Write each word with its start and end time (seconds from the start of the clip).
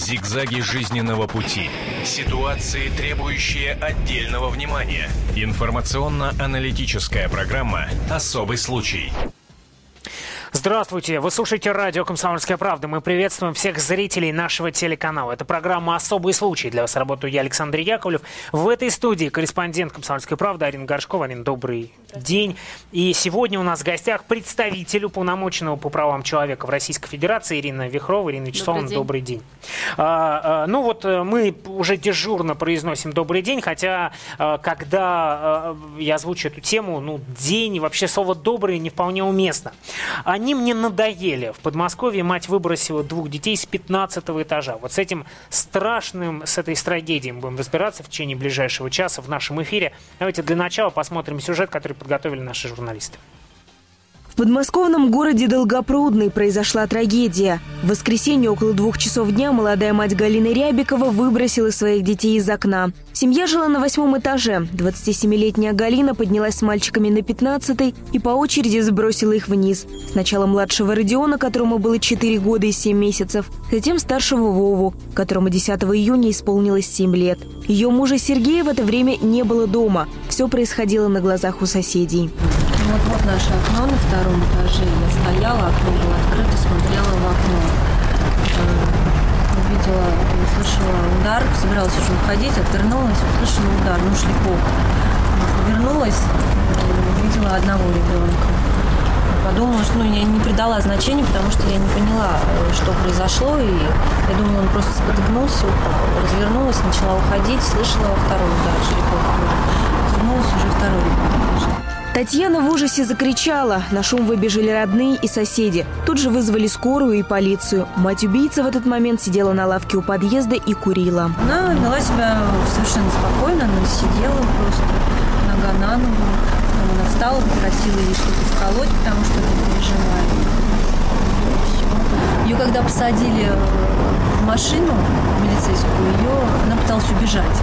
Зигзаги 0.00 0.60
жизненного 0.60 1.26
пути. 1.26 1.68
Ситуации, 2.06 2.88
требующие 2.88 3.74
отдельного 3.74 4.48
внимания. 4.48 5.10
Информационно-аналитическая 5.36 7.28
программа 7.28 7.86
«Особый 8.08 8.56
случай». 8.56 9.12
Здравствуйте, 10.52 11.20
вы 11.20 11.30
слушаете 11.30 11.70
радио 11.70 12.04
«Комсомольская 12.04 12.56
правда». 12.56 12.88
Мы 12.88 13.02
приветствуем 13.02 13.54
всех 13.54 13.78
зрителей 13.78 14.32
нашего 14.32 14.72
телеканала. 14.72 15.32
Это 15.32 15.44
программа 15.44 15.96
«Особый 15.96 16.32
случай». 16.32 16.70
Для 16.70 16.80
вас 16.80 16.96
работаю 16.96 17.30
я, 17.30 17.42
Александр 17.42 17.78
Яковлев. 17.78 18.22
В 18.52 18.68
этой 18.68 18.90
студии 18.90 19.28
корреспондент 19.28 19.92
«Комсомольской 19.92 20.36
правды» 20.36 20.64
Арина 20.64 20.86
Горшкова. 20.86 21.26
Арина, 21.26 21.44
добрый 21.44 21.92
день. 22.16 22.56
И 22.92 23.12
сегодня 23.12 23.58
у 23.60 23.62
нас 23.62 23.80
в 23.80 23.84
гостях 23.84 24.24
представитель 24.24 25.04
уполномоченного 25.04 25.76
по 25.76 25.88
правам 25.88 26.22
человека 26.22 26.66
в 26.66 26.70
Российской 26.70 27.08
Федерации 27.08 27.60
Ирина 27.60 27.88
Вихрова. 27.88 28.30
Ирина 28.30 28.46
Вячеславовна, 28.46 28.88
добрый 28.88 29.20
день. 29.20 29.38
Добрый 29.38 29.40
день. 29.40 29.42
А, 29.96 30.40
а, 30.42 30.66
ну 30.66 30.82
вот 30.82 31.04
э, 31.04 31.22
мы 31.22 31.54
уже 31.66 31.96
дежурно 31.96 32.54
произносим 32.54 33.12
«добрый 33.12 33.42
день», 33.42 33.60
хотя 33.60 34.12
а, 34.38 34.58
когда 34.58 35.00
а, 35.02 35.76
я 35.98 36.16
озвучу 36.16 36.48
эту 36.48 36.60
тему, 36.60 37.00
ну, 37.00 37.20
день 37.38 37.78
вообще 37.80 38.08
слово 38.08 38.34
«добрый» 38.34 38.78
не 38.78 38.90
вполне 38.90 39.24
уместно. 39.24 39.72
Они 40.24 40.54
мне 40.54 40.74
надоели. 40.74 41.52
В 41.56 41.60
Подмосковье 41.60 42.22
мать 42.22 42.48
выбросила 42.48 43.02
двух 43.02 43.28
детей 43.30 43.56
с 43.56 43.66
15 43.66 44.24
этажа. 44.30 44.76
Вот 44.76 44.92
с 44.92 44.98
этим 44.98 45.26
страшным, 45.48 46.42
с 46.44 46.58
этой 46.58 46.74
трагедией 46.74 47.32
мы 47.32 47.40
будем 47.40 47.58
разбираться 47.58 48.02
в 48.02 48.08
течение 48.08 48.36
ближайшего 48.36 48.90
часа 48.90 49.22
в 49.22 49.28
нашем 49.28 49.62
эфире. 49.62 49.92
Давайте 50.18 50.42
для 50.42 50.56
начала 50.56 50.90
посмотрим 50.90 51.40
сюжет, 51.40 51.70
который 51.70 51.92
подготовили 52.00 52.40
наши 52.40 52.66
журналисты. 52.68 53.18
Подмосковном 54.40 55.10
городе 55.10 55.48
Долгопрудный 55.48 56.30
произошла 56.30 56.86
трагедия. 56.86 57.60
В 57.82 57.88
воскресенье 57.90 58.48
около 58.48 58.72
двух 58.72 58.96
часов 58.96 59.30
дня 59.30 59.52
молодая 59.52 59.92
мать 59.92 60.16
Галина 60.16 60.46
Рябикова 60.46 61.10
выбросила 61.10 61.68
своих 61.68 62.04
детей 62.04 62.38
из 62.38 62.48
окна. 62.48 62.90
Семья 63.12 63.46
жила 63.46 63.68
на 63.68 63.80
восьмом 63.80 64.18
этаже. 64.18 64.66
27-летняя 64.72 65.74
Галина 65.74 66.14
поднялась 66.14 66.54
с 66.54 66.62
мальчиками 66.62 67.10
на 67.10 67.20
15 67.20 67.94
и 68.12 68.18
по 68.18 68.30
очереди 68.30 68.80
сбросила 68.80 69.32
их 69.32 69.48
вниз. 69.48 69.84
Сначала 70.10 70.46
младшего 70.46 70.94
Родиона, 70.94 71.36
которому 71.36 71.76
было 71.76 71.98
4 71.98 72.38
года 72.38 72.66
и 72.66 72.72
7 72.72 72.96
месяцев, 72.96 73.50
затем 73.70 73.98
старшего 73.98 74.50
Вову, 74.52 74.94
которому 75.12 75.50
10 75.50 75.68
июня 75.82 76.30
исполнилось 76.30 76.86
7 76.86 77.14
лет. 77.14 77.40
Ее 77.68 77.90
мужа 77.90 78.16
Сергея 78.16 78.64
в 78.64 78.68
это 78.68 78.84
время 78.84 79.18
не 79.20 79.42
было 79.42 79.66
дома. 79.66 80.08
Все 80.30 80.48
происходило 80.48 81.08
на 81.08 81.20
глазах 81.20 81.60
у 81.60 81.66
соседей. 81.66 82.30
Вот, 83.06 83.24
наше 83.24 83.50
окно 83.50 83.86
на 83.86 83.96
втором 83.96 84.42
этаже. 84.44 84.84
Я 84.84 85.08
стояла, 85.10 85.68
окно 85.68 85.90
было 85.90 86.14
открыто, 86.24 86.56
смотрела 86.56 87.04
в 87.04 87.26
окно. 87.26 87.60
Э, 88.56 89.00
увидела, 89.56 90.04
услышала 90.44 91.20
удар, 91.20 91.42
собиралась 91.60 91.96
уже 91.98 92.12
уходить, 92.12 92.56
отвернулась, 92.56 93.18
услышала 93.34 93.70
удар, 93.80 93.98
ну 94.02 94.14
шлепок. 94.14 94.60
Повернулась, 95.64 96.20
увидела 97.18 97.56
одного 97.56 97.88
ребенка. 97.90 98.48
Подумала, 99.44 99.82
что 99.82 99.98
ну, 99.98 100.04
я 100.04 100.22
не 100.22 100.38
придала 100.38 100.80
значения, 100.80 101.24
потому 101.24 101.50
что 101.50 101.66
я 101.68 101.78
не 101.78 101.88
поняла, 101.88 102.38
э, 102.38 102.72
что 102.74 102.92
произошло. 102.92 103.58
И 103.58 103.72
я 104.30 104.36
думала, 104.36 104.60
он 104.60 104.68
просто 104.68 104.92
спотыкнулся, 104.92 105.66
упал. 105.66 106.22
Развернулась, 106.22 106.76
начала 106.84 107.16
уходить, 107.16 107.62
слышала 107.62 108.14
второй 108.26 108.48
удар 108.48 108.76
шлепок. 108.86 109.24
Вернулась 110.16 110.46
уже 110.46 110.70
второй 110.76 111.00
ребенок. 111.00 111.89
Татьяна 112.14 112.60
в 112.60 112.68
ужасе 112.68 113.04
закричала. 113.04 113.84
На 113.92 114.02
шум 114.02 114.26
выбежали 114.26 114.68
родные 114.68 115.14
и 115.14 115.28
соседи. 115.28 115.86
Тут 116.06 116.18
же 116.18 116.28
вызвали 116.28 116.66
скорую 116.66 117.12
и 117.12 117.22
полицию. 117.22 117.86
Мать 117.96 118.24
убийцы 118.24 118.64
в 118.64 118.66
этот 118.66 118.84
момент 118.84 119.22
сидела 119.22 119.52
на 119.52 119.66
лавке 119.66 119.96
у 119.96 120.02
подъезда 120.02 120.56
и 120.56 120.74
курила. 120.74 121.30
Она 121.40 121.72
вела 121.72 122.00
себя 122.00 122.42
совершенно 122.74 123.08
спокойно. 123.10 123.64
Она 123.64 123.86
сидела 123.86 124.34
просто 124.58 124.82
нога 125.46 125.72
на 125.78 125.98
ногу. 125.98 126.22
Она 126.82 127.08
встала, 127.08 127.40
попросила 127.40 128.00
ей 128.00 128.14
что-то 128.14 128.42
вколоть, 128.56 128.90
потому 129.04 129.24
что 129.24 129.38
она 129.38 129.52
переживает. 129.70 130.30
Ее 132.44 132.56
когда 132.56 132.82
посадили 132.82 133.52
в 134.40 134.46
машину 134.46 134.94
милицейскую, 135.42 136.08
ее 136.18 136.34
она 136.66 136.76
пыталась 136.76 137.08
убежать 137.16 137.56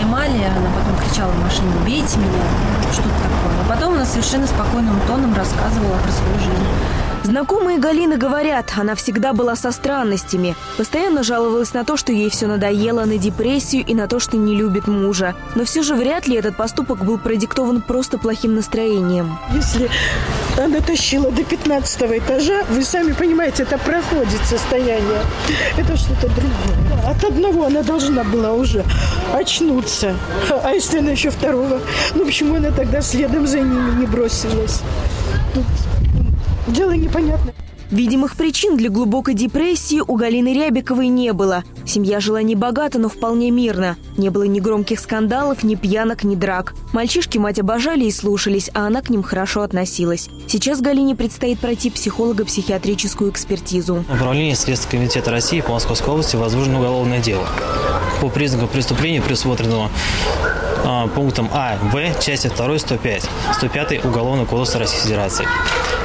поймали, 0.00 0.42
она 0.44 0.70
потом 0.74 0.96
кричала 1.06 1.30
в 1.30 1.42
машине, 1.42 1.68
убейте 1.82 2.18
меня, 2.18 2.42
что-то 2.92 3.08
такое. 3.08 3.60
А 3.64 3.68
потом 3.68 3.94
она 3.94 4.04
совершенно 4.04 4.46
спокойным 4.46 4.98
тоном 5.06 5.34
рассказывала 5.34 5.96
про 5.98 6.10
свою 6.10 6.38
жизнь. 6.38 6.66
Знакомые 7.22 7.78
Галины 7.78 8.16
говорят, 8.16 8.72
она 8.78 8.94
всегда 8.94 9.34
была 9.34 9.54
со 9.54 9.72
странностями. 9.72 10.56
Постоянно 10.78 11.22
жаловалась 11.22 11.74
на 11.74 11.84
то, 11.84 11.98
что 11.98 12.12
ей 12.12 12.30
все 12.30 12.46
надоело, 12.46 13.04
на 13.04 13.18
депрессию 13.18 13.84
и 13.86 13.94
на 13.94 14.08
то, 14.08 14.20
что 14.20 14.38
не 14.38 14.56
любит 14.56 14.88
мужа. 14.88 15.34
Но 15.54 15.64
все 15.64 15.82
же 15.82 15.94
вряд 15.94 16.26
ли 16.26 16.36
этот 16.36 16.56
поступок 16.56 17.04
был 17.04 17.18
продиктован 17.18 17.82
просто 17.82 18.16
плохим 18.16 18.54
настроением. 18.54 19.38
Если 19.52 19.90
она 20.64 20.80
тащила 20.80 21.30
до 21.30 21.42
15 21.44 22.02
этажа, 22.02 22.64
вы 22.70 22.84
сами 22.84 23.12
понимаете, 23.12 23.62
это 23.62 23.78
проходит 23.78 24.40
состояние. 24.44 25.20
Это 25.76 25.96
что-то 25.96 26.28
другое. 26.28 27.06
От 27.06 27.24
одного 27.24 27.66
она 27.66 27.82
должна 27.82 28.24
была 28.24 28.52
уже 28.52 28.84
очнуться. 29.32 30.16
А 30.62 30.72
если 30.72 30.98
она 30.98 31.12
еще 31.12 31.30
второго? 31.30 31.80
Ну 32.14 32.24
почему 32.24 32.56
она 32.56 32.70
тогда 32.70 33.00
следом 33.00 33.46
за 33.46 33.60
ними 33.60 34.00
не 34.00 34.06
бросилась? 34.06 34.80
Тут 35.54 35.64
Дело 36.70 36.92
непонятное. 36.92 37.49
Видимых 37.90 38.36
причин 38.36 38.76
для 38.76 38.88
глубокой 38.88 39.34
депрессии 39.34 40.00
у 40.06 40.14
Галины 40.14 40.54
Рябиковой 40.54 41.08
не 41.08 41.32
было. 41.32 41.64
Семья 41.84 42.20
жила 42.20 42.40
не 42.40 42.54
богато, 42.54 43.00
но 43.00 43.08
вполне 43.08 43.50
мирно. 43.50 43.96
Не 44.16 44.30
было 44.30 44.44
ни 44.44 44.60
громких 44.60 45.00
скандалов, 45.00 45.64
ни 45.64 45.74
пьянок, 45.74 46.22
ни 46.22 46.36
драк. 46.36 46.74
Мальчишки 46.92 47.36
мать 47.38 47.58
обожали 47.58 48.04
и 48.04 48.12
слушались, 48.12 48.70
а 48.74 48.86
она 48.86 49.02
к 49.02 49.10
ним 49.10 49.24
хорошо 49.24 49.62
относилась. 49.62 50.28
Сейчас 50.46 50.80
Галине 50.80 51.16
предстоит 51.16 51.58
пройти 51.58 51.90
психолого-психиатрическую 51.90 53.32
экспертизу. 53.32 54.04
Управление 54.08 54.54
Следственного 54.54 54.90
комитета 54.90 55.32
России 55.32 55.60
по 55.60 55.72
Московской 55.72 56.12
области 56.12 56.36
возбуждено 56.36 56.78
уголовное 56.78 57.18
дело. 57.18 57.48
По 58.20 58.28
признакам 58.28 58.68
преступления, 58.68 59.20
предусмотренного 59.20 59.90
а, 60.84 61.08
пунктом 61.08 61.48
А, 61.52 61.76
В, 61.82 62.22
части 62.22 62.52
2, 62.56 62.78
105, 62.78 63.28
105 63.54 64.04
Уголовного 64.04 64.46
кодекса 64.46 64.78
Российской 64.78 65.08
Федерации 65.08 65.46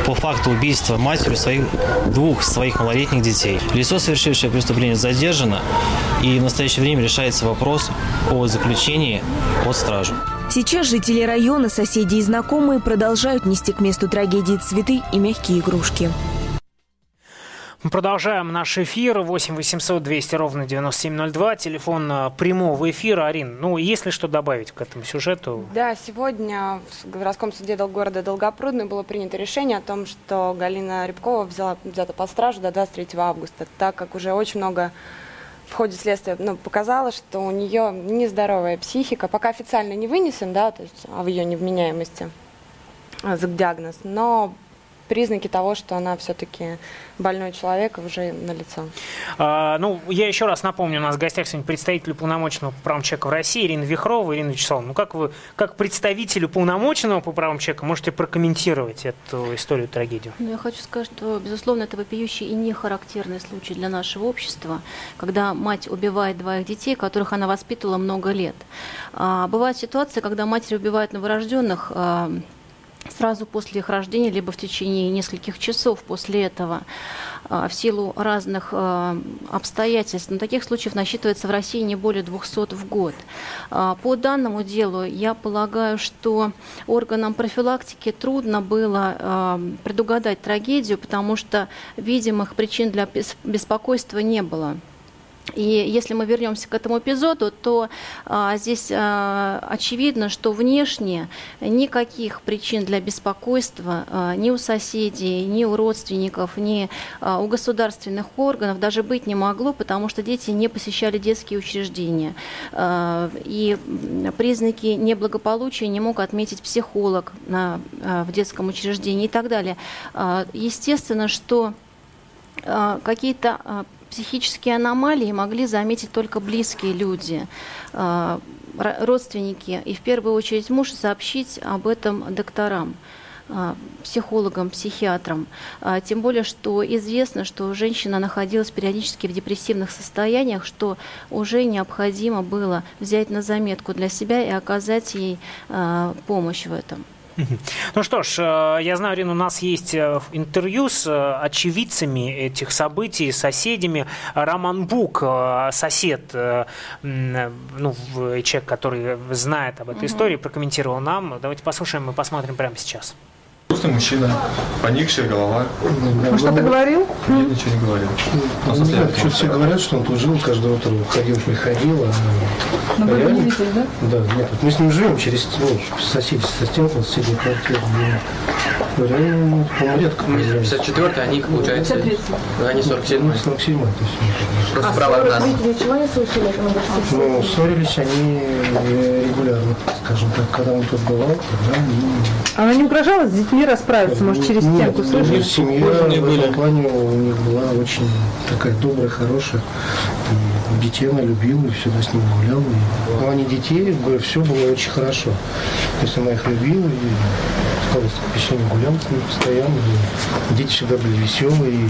по 0.05 0.13
факту 0.13 0.51
убийства 0.51 0.97
матерью 0.97 1.37
своих, 1.37 1.65
двух 2.07 2.43
своих 2.43 2.79
малолетних 2.79 3.21
детей. 3.21 3.59
Лицо, 3.73 3.99
совершившее 3.99 4.51
преступление, 4.51 4.95
задержано, 4.95 5.61
и 6.21 6.39
в 6.39 6.43
настоящее 6.43 6.83
время 6.83 7.03
решается 7.03 7.45
вопрос 7.45 7.89
о 8.31 8.47
заключении 8.47 9.23
под 9.63 9.75
стражу. 9.75 10.13
Сейчас 10.49 10.87
жители 10.87 11.21
района, 11.23 11.69
соседи 11.69 12.15
и 12.15 12.21
знакомые 12.21 12.79
продолжают 12.79 13.45
нести 13.45 13.73
к 13.73 13.79
месту 13.79 14.07
трагедии 14.07 14.57
цветы 14.57 15.01
и 15.11 15.17
мягкие 15.17 15.59
игрушки. 15.59 16.11
Мы 17.85 17.91
продолжаем 17.91 18.51
наш 18.51 18.79
эфир. 18.79 19.19
8 19.19 19.55
800 19.55 20.01
200 20.01 20.35
ровно 20.37 20.65
9702. 20.65 21.55
Телефон 21.57 22.11
э, 22.11 22.31
прямого 22.35 22.89
эфира. 22.89 23.27
Арин, 23.27 23.61
ну, 23.61 23.77
есть 23.77 24.07
ли 24.07 24.11
что 24.11 24.27
добавить 24.27 24.71
к 24.71 24.81
этому 24.81 25.03
сюжету? 25.03 25.63
Да, 25.71 25.93
сегодня 25.93 26.81
в 27.03 27.11
городском 27.11 27.53
суде 27.53 27.75
города 27.77 28.23
Долгопрудный 28.23 28.85
было 28.85 29.03
принято 29.03 29.37
решение 29.37 29.77
о 29.77 29.81
том, 29.81 30.07
что 30.07 30.55
Галина 30.57 31.05
Рябкова 31.05 31.43
взяла, 31.43 31.77
взята 31.83 32.11
под 32.13 32.27
стражу 32.27 32.59
до 32.59 32.71
23 32.71 33.07
августа, 33.19 33.67
так 33.77 33.93
как 33.93 34.15
уже 34.15 34.33
очень 34.33 34.61
много 34.61 34.91
в 35.67 35.73
ходе 35.73 35.95
следствия 35.95 36.37
ну, 36.39 36.57
показало, 36.57 37.11
что 37.11 37.37
у 37.37 37.51
нее 37.51 37.91
нездоровая 37.93 38.79
психика. 38.79 39.27
Пока 39.27 39.49
официально 39.49 39.93
не 39.93 40.07
вынесен, 40.07 40.53
да, 40.53 40.71
то 40.71 40.81
есть 40.81 41.05
о 41.15 41.23
ее 41.29 41.45
невменяемости 41.45 42.31
э, 43.21 43.37
диагноз, 43.39 43.97
но 44.03 44.55
признаки 45.07 45.47
того, 45.47 45.75
что 45.75 45.95
она 45.95 46.17
все-таки 46.17 46.77
больной 47.17 47.51
человек 47.51 47.97
уже 47.97 48.33
налицо. 48.33 48.85
А, 49.37 49.77
ну, 49.77 50.01
я 50.09 50.27
еще 50.27 50.45
раз 50.45 50.63
напомню, 50.63 50.99
у 50.99 51.03
нас 51.03 51.15
в 51.15 51.19
гостях 51.19 51.47
сегодня 51.47 51.65
представитель 51.65 52.11
уполномоченного 52.11 52.71
по 52.71 52.81
правам 52.81 53.01
человека 53.01 53.27
в 53.27 53.31
России 53.31 53.65
Ирина 53.65 53.83
Вихрова. 53.83 54.35
Ирина 54.35 54.51
Вячеславовна, 54.51 54.89
ну 54.89 54.93
как 54.93 55.15
вы, 55.15 55.31
как 55.55 55.75
представитель 55.75 56.45
уполномоченного 56.45 57.21
по 57.21 57.31
правам 57.31 57.59
человека, 57.59 57.85
можете 57.85 58.11
прокомментировать 58.11 59.05
эту 59.05 59.55
историю, 59.55 59.87
трагедию? 59.87 60.33
Ну, 60.39 60.51
я 60.51 60.57
хочу 60.57 60.81
сказать, 60.81 61.07
что, 61.07 61.39
безусловно, 61.39 61.83
это 61.83 61.97
вопиющий 61.97 62.47
и 62.47 62.53
не 62.53 62.73
характерный 62.73 63.39
случай 63.39 63.73
для 63.73 63.89
нашего 63.89 64.25
общества, 64.25 64.81
когда 65.17 65.53
мать 65.53 65.87
убивает 65.87 66.37
двоих 66.37 66.65
детей, 66.65 66.95
которых 66.95 67.33
она 67.33 67.47
воспитывала 67.47 67.97
много 67.97 68.31
лет. 68.31 68.55
А, 69.13 69.47
бывают 69.47 69.77
ситуации, 69.77 70.19
когда 70.19 70.45
матери 70.45 70.75
убивают 70.75 71.13
новорожденных, 71.13 71.91
а, 71.95 72.31
сразу 73.09 73.45
после 73.45 73.79
их 73.79 73.89
рождения, 73.89 74.29
либо 74.29 74.51
в 74.51 74.57
течение 74.57 75.09
нескольких 75.09 75.59
часов 75.59 76.03
после 76.03 76.43
этого, 76.43 76.83
а, 77.49 77.67
в 77.67 77.73
силу 77.73 78.13
разных 78.15 78.69
а, 78.71 79.17
обстоятельств. 79.49 80.29
Но 80.29 80.37
таких 80.37 80.63
случаев 80.63 80.95
насчитывается 80.95 81.47
в 81.47 81.51
России 81.51 81.81
не 81.81 81.95
более 81.95 82.23
200 82.23 82.73
в 82.75 82.87
год. 82.87 83.13
А, 83.69 83.95
по 83.95 84.15
данному 84.15 84.63
делу 84.63 85.03
я 85.03 85.33
полагаю, 85.33 85.97
что 85.97 86.51
органам 86.87 87.33
профилактики 87.33 88.11
трудно 88.11 88.61
было 88.61 89.59
предугадать 89.83 90.41
трагедию, 90.41 90.97
потому 90.97 91.35
что 91.35 91.67
видимых 91.97 92.55
причин 92.55 92.91
для 92.91 93.07
беспокойства 93.43 94.19
не 94.19 94.41
было. 94.41 94.77
И 95.53 95.61
если 95.61 96.13
мы 96.13 96.25
вернемся 96.25 96.67
к 96.67 96.73
этому 96.73 96.97
эпизоду, 96.97 97.51
то 97.51 97.89
а, 98.25 98.57
здесь 98.57 98.89
а, 98.91 99.63
очевидно, 99.69 100.29
что 100.29 100.51
внешне 100.51 101.27
никаких 101.61 102.41
причин 102.41 102.83
для 102.83 102.99
беспокойства 102.99 104.05
а, 104.09 104.35
ни 104.35 104.49
у 104.49 104.57
соседей, 104.57 105.45
ни 105.45 105.63
у 105.63 105.75
родственников, 105.75 106.57
ни 106.57 106.89
а, 107.21 107.39
у 107.39 107.47
государственных 107.47 108.25
органов 108.37 108.79
даже 108.79 109.03
быть 109.03 109.27
не 109.27 109.35
могло, 109.35 109.71
потому 109.71 110.09
что 110.09 110.23
дети 110.23 110.49
не 110.49 110.67
посещали 110.67 111.19
детские 111.19 111.59
учреждения. 111.59 112.33
А, 112.71 113.29
и 113.43 113.77
признаки 114.37 114.87
неблагополучия 114.87 115.87
не 115.87 115.99
мог 115.99 116.19
отметить 116.19 116.61
психолог 116.61 117.33
на, 117.47 117.79
а, 118.03 118.23
в 118.23 118.31
детском 118.31 118.67
учреждении 118.67 119.25
и 119.25 119.29
так 119.29 119.47
далее. 119.47 119.77
А, 120.13 120.45
естественно, 120.53 121.27
что 121.27 121.73
а, 122.63 122.99
какие-то 123.03 123.59
а, 123.63 123.85
психические 124.15 124.77
аномалии 124.77 125.29
могли 125.33 125.65
заметить 125.65 126.09
только 126.09 126.39
близкие 126.39 126.93
люди, 126.93 127.45
а, 127.91 128.39
родственники, 128.77 129.81
и 129.83 129.93
в 129.93 129.99
первую 129.99 130.33
очередь 130.35 130.69
муж 130.69 130.93
сообщить 130.93 131.59
об 131.61 131.85
этом 131.85 132.33
докторам 132.33 132.95
а, 133.49 133.75
психологам, 134.03 134.69
психиатрам. 134.69 135.47
А, 135.81 135.99
тем 135.99 136.21
более, 136.21 136.43
что 136.43 136.81
известно, 136.95 137.43
что 137.43 137.73
женщина 137.73 138.19
находилась 138.19 138.71
периодически 138.71 139.27
в 139.27 139.33
депрессивных 139.33 139.91
состояниях, 139.91 140.63
что 140.63 140.97
уже 141.29 141.65
необходимо 141.65 142.41
было 142.41 142.83
взять 143.01 143.29
на 143.29 143.41
заметку 143.41 143.93
для 143.93 144.07
себя 144.07 144.41
и 144.45 144.49
оказать 144.49 145.13
ей 145.13 145.37
помощь 146.25 146.67
в 146.67 146.73
этом. 146.73 147.03
Ну 147.95 148.03
что 148.03 148.23
ж, 148.23 148.39
э, 148.39 148.83
я 148.83 148.95
знаю, 148.95 149.15
Ирина, 149.15 149.31
у 149.31 149.35
нас 149.35 149.59
есть 149.59 149.93
э, 149.93 150.19
интервью 150.31 150.89
с 150.89 151.07
э, 151.07 151.33
очевидцами 151.41 152.31
этих 152.31 152.71
событий, 152.71 153.31
соседями. 153.31 154.05
Роман 154.33 154.85
Бук, 154.85 155.23
сосед, 155.71 156.33
ну, 156.33 157.95
человек, 158.43 158.65
который 158.65 159.17
знает 159.31 159.81
об 159.81 159.89
этой 159.89 159.99
угу. 159.99 160.05
истории, 160.05 160.35
прокомментировал 160.35 160.99
нам. 160.99 161.39
Давайте 161.41 161.63
послушаем 161.63 162.09
и 162.09 162.13
посмотрим 162.13 162.55
прямо 162.55 162.75
сейчас. 162.77 163.15
Просто 163.85 163.91
мужчина, 163.93 164.31
поникшая 164.81 165.27
голова. 165.27 165.65
Он 166.31 166.37
что-то 166.37 166.61
говорил? 166.61 167.07
Нет, 167.27 167.49
ничего 167.49 167.75
не 167.75 167.81
говорил. 167.81 168.07
Ну, 168.65 168.85
нет, 168.85 169.17
что 169.17 169.29
все 169.29 169.47
говорят, 169.47 169.79
что 169.79 169.97
он 169.97 170.03
тут 170.03 170.19
жил, 170.19 170.39
каждое 170.43 170.73
утро 170.73 170.91
ходил, 171.09 171.35
приходил. 171.37 172.03
А... 172.03 172.11
Но 172.97 173.05
вы 173.05 173.31
не 173.31 173.41
видели, 173.41 173.67
да? 173.75 173.85
Да, 174.01 174.17
нет. 174.35 174.49
Мы 174.61 174.71
с 174.71 174.79
ним 174.79 174.91
живем 174.91 175.17
через 175.17 175.47
ну, 175.59 175.67
соседи, 175.99 176.43
со 176.59 176.65
стенкой, 176.65 177.03
соседней 177.03 177.35
квартиры. 177.35 177.79
Ну, 178.97 179.07
по-моему, 179.07 179.65
редко. 179.99 180.25
54-й, 180.25 181.21
они, 181.21 181.41
получается, 181.41 181.95
они 181.95 182.81
47-й. 182.81 183.35
47-й, 183.35 183.75
то 183.75 184.03
есть. 184.03 184.71
Просто 184.73 184.89
а 184.89 184.93
справа 184.93 185.17
от 185.17 185.29
нас. 185.29 185.43
чего 185.79 185.95
не 185.95 186.07
слышали? 186.07 186.53
Ну, 187.11 187.43
ссорились 187.43 187.97
они 187.97 188.41
регулярно, 189.27 189.75
скажем 190.03 190.29
так, 190.31 190.49
когда 190.51 190.71
он 190.71 190.83
тут 190.83 190.99
бывал, 191.01 191.27
тогда 191.27 191.81
Она 192.55 192.73
не 192.73 192.83
угрожала 192.83 193.27
с 193.27 193.31
детьми 193.31 193.65
расправиться, 193.75 194.23
может, 194.23 194.47
через 194.47 194.63
стенку 194.63 195.03
слышали? 195.03 195.41
Семья 195.41 195.85
в 195.85 196.39
этом 196.39 196.53
плане 196.53 196.87
у 196.87 197.11
них 197.11 197.37
была 197.41 197.71
очень 197.71 198.09
такая 198.49 198.73
добрая, 198.75 199.09
хорошая. 199.09 199.61
И 200.31 200.83
детей 200.83 201.09
она 201.09 201.21
любила, 201.21 201.65
и 201.65 201.71
всегда 201.71 202.01
с 202.01 202.13
ними 202.13 202.23
гуляла. 202.37 202.61
И 202.61 203.11
в 203.11 203.19
плане 203.19 203.45
детей 203.45 203.95
все 204.21 204.41
было 204.41 204.71
очень 204.71 204.91
хорошо. 204.91 205.31
То 205.99 206.05
есть 206.05 206.17
она 206.17 206.31
их 206.31 206.47
любила, 206.47 206.87
и 206.87 207.09
складывалось 207.89 208.17
впечатление, 208.31 208.67
гулял 208.69 208.93
с 208.93 209.11
ними 209.11 209.21
постоянно. 209.27 209.79
И 210.51 210.53
дети 210.55 210.69
всегда 210.69 210.97
были 210.97 211.17
веселые. 211.17 211.73
И, 211.73 211.89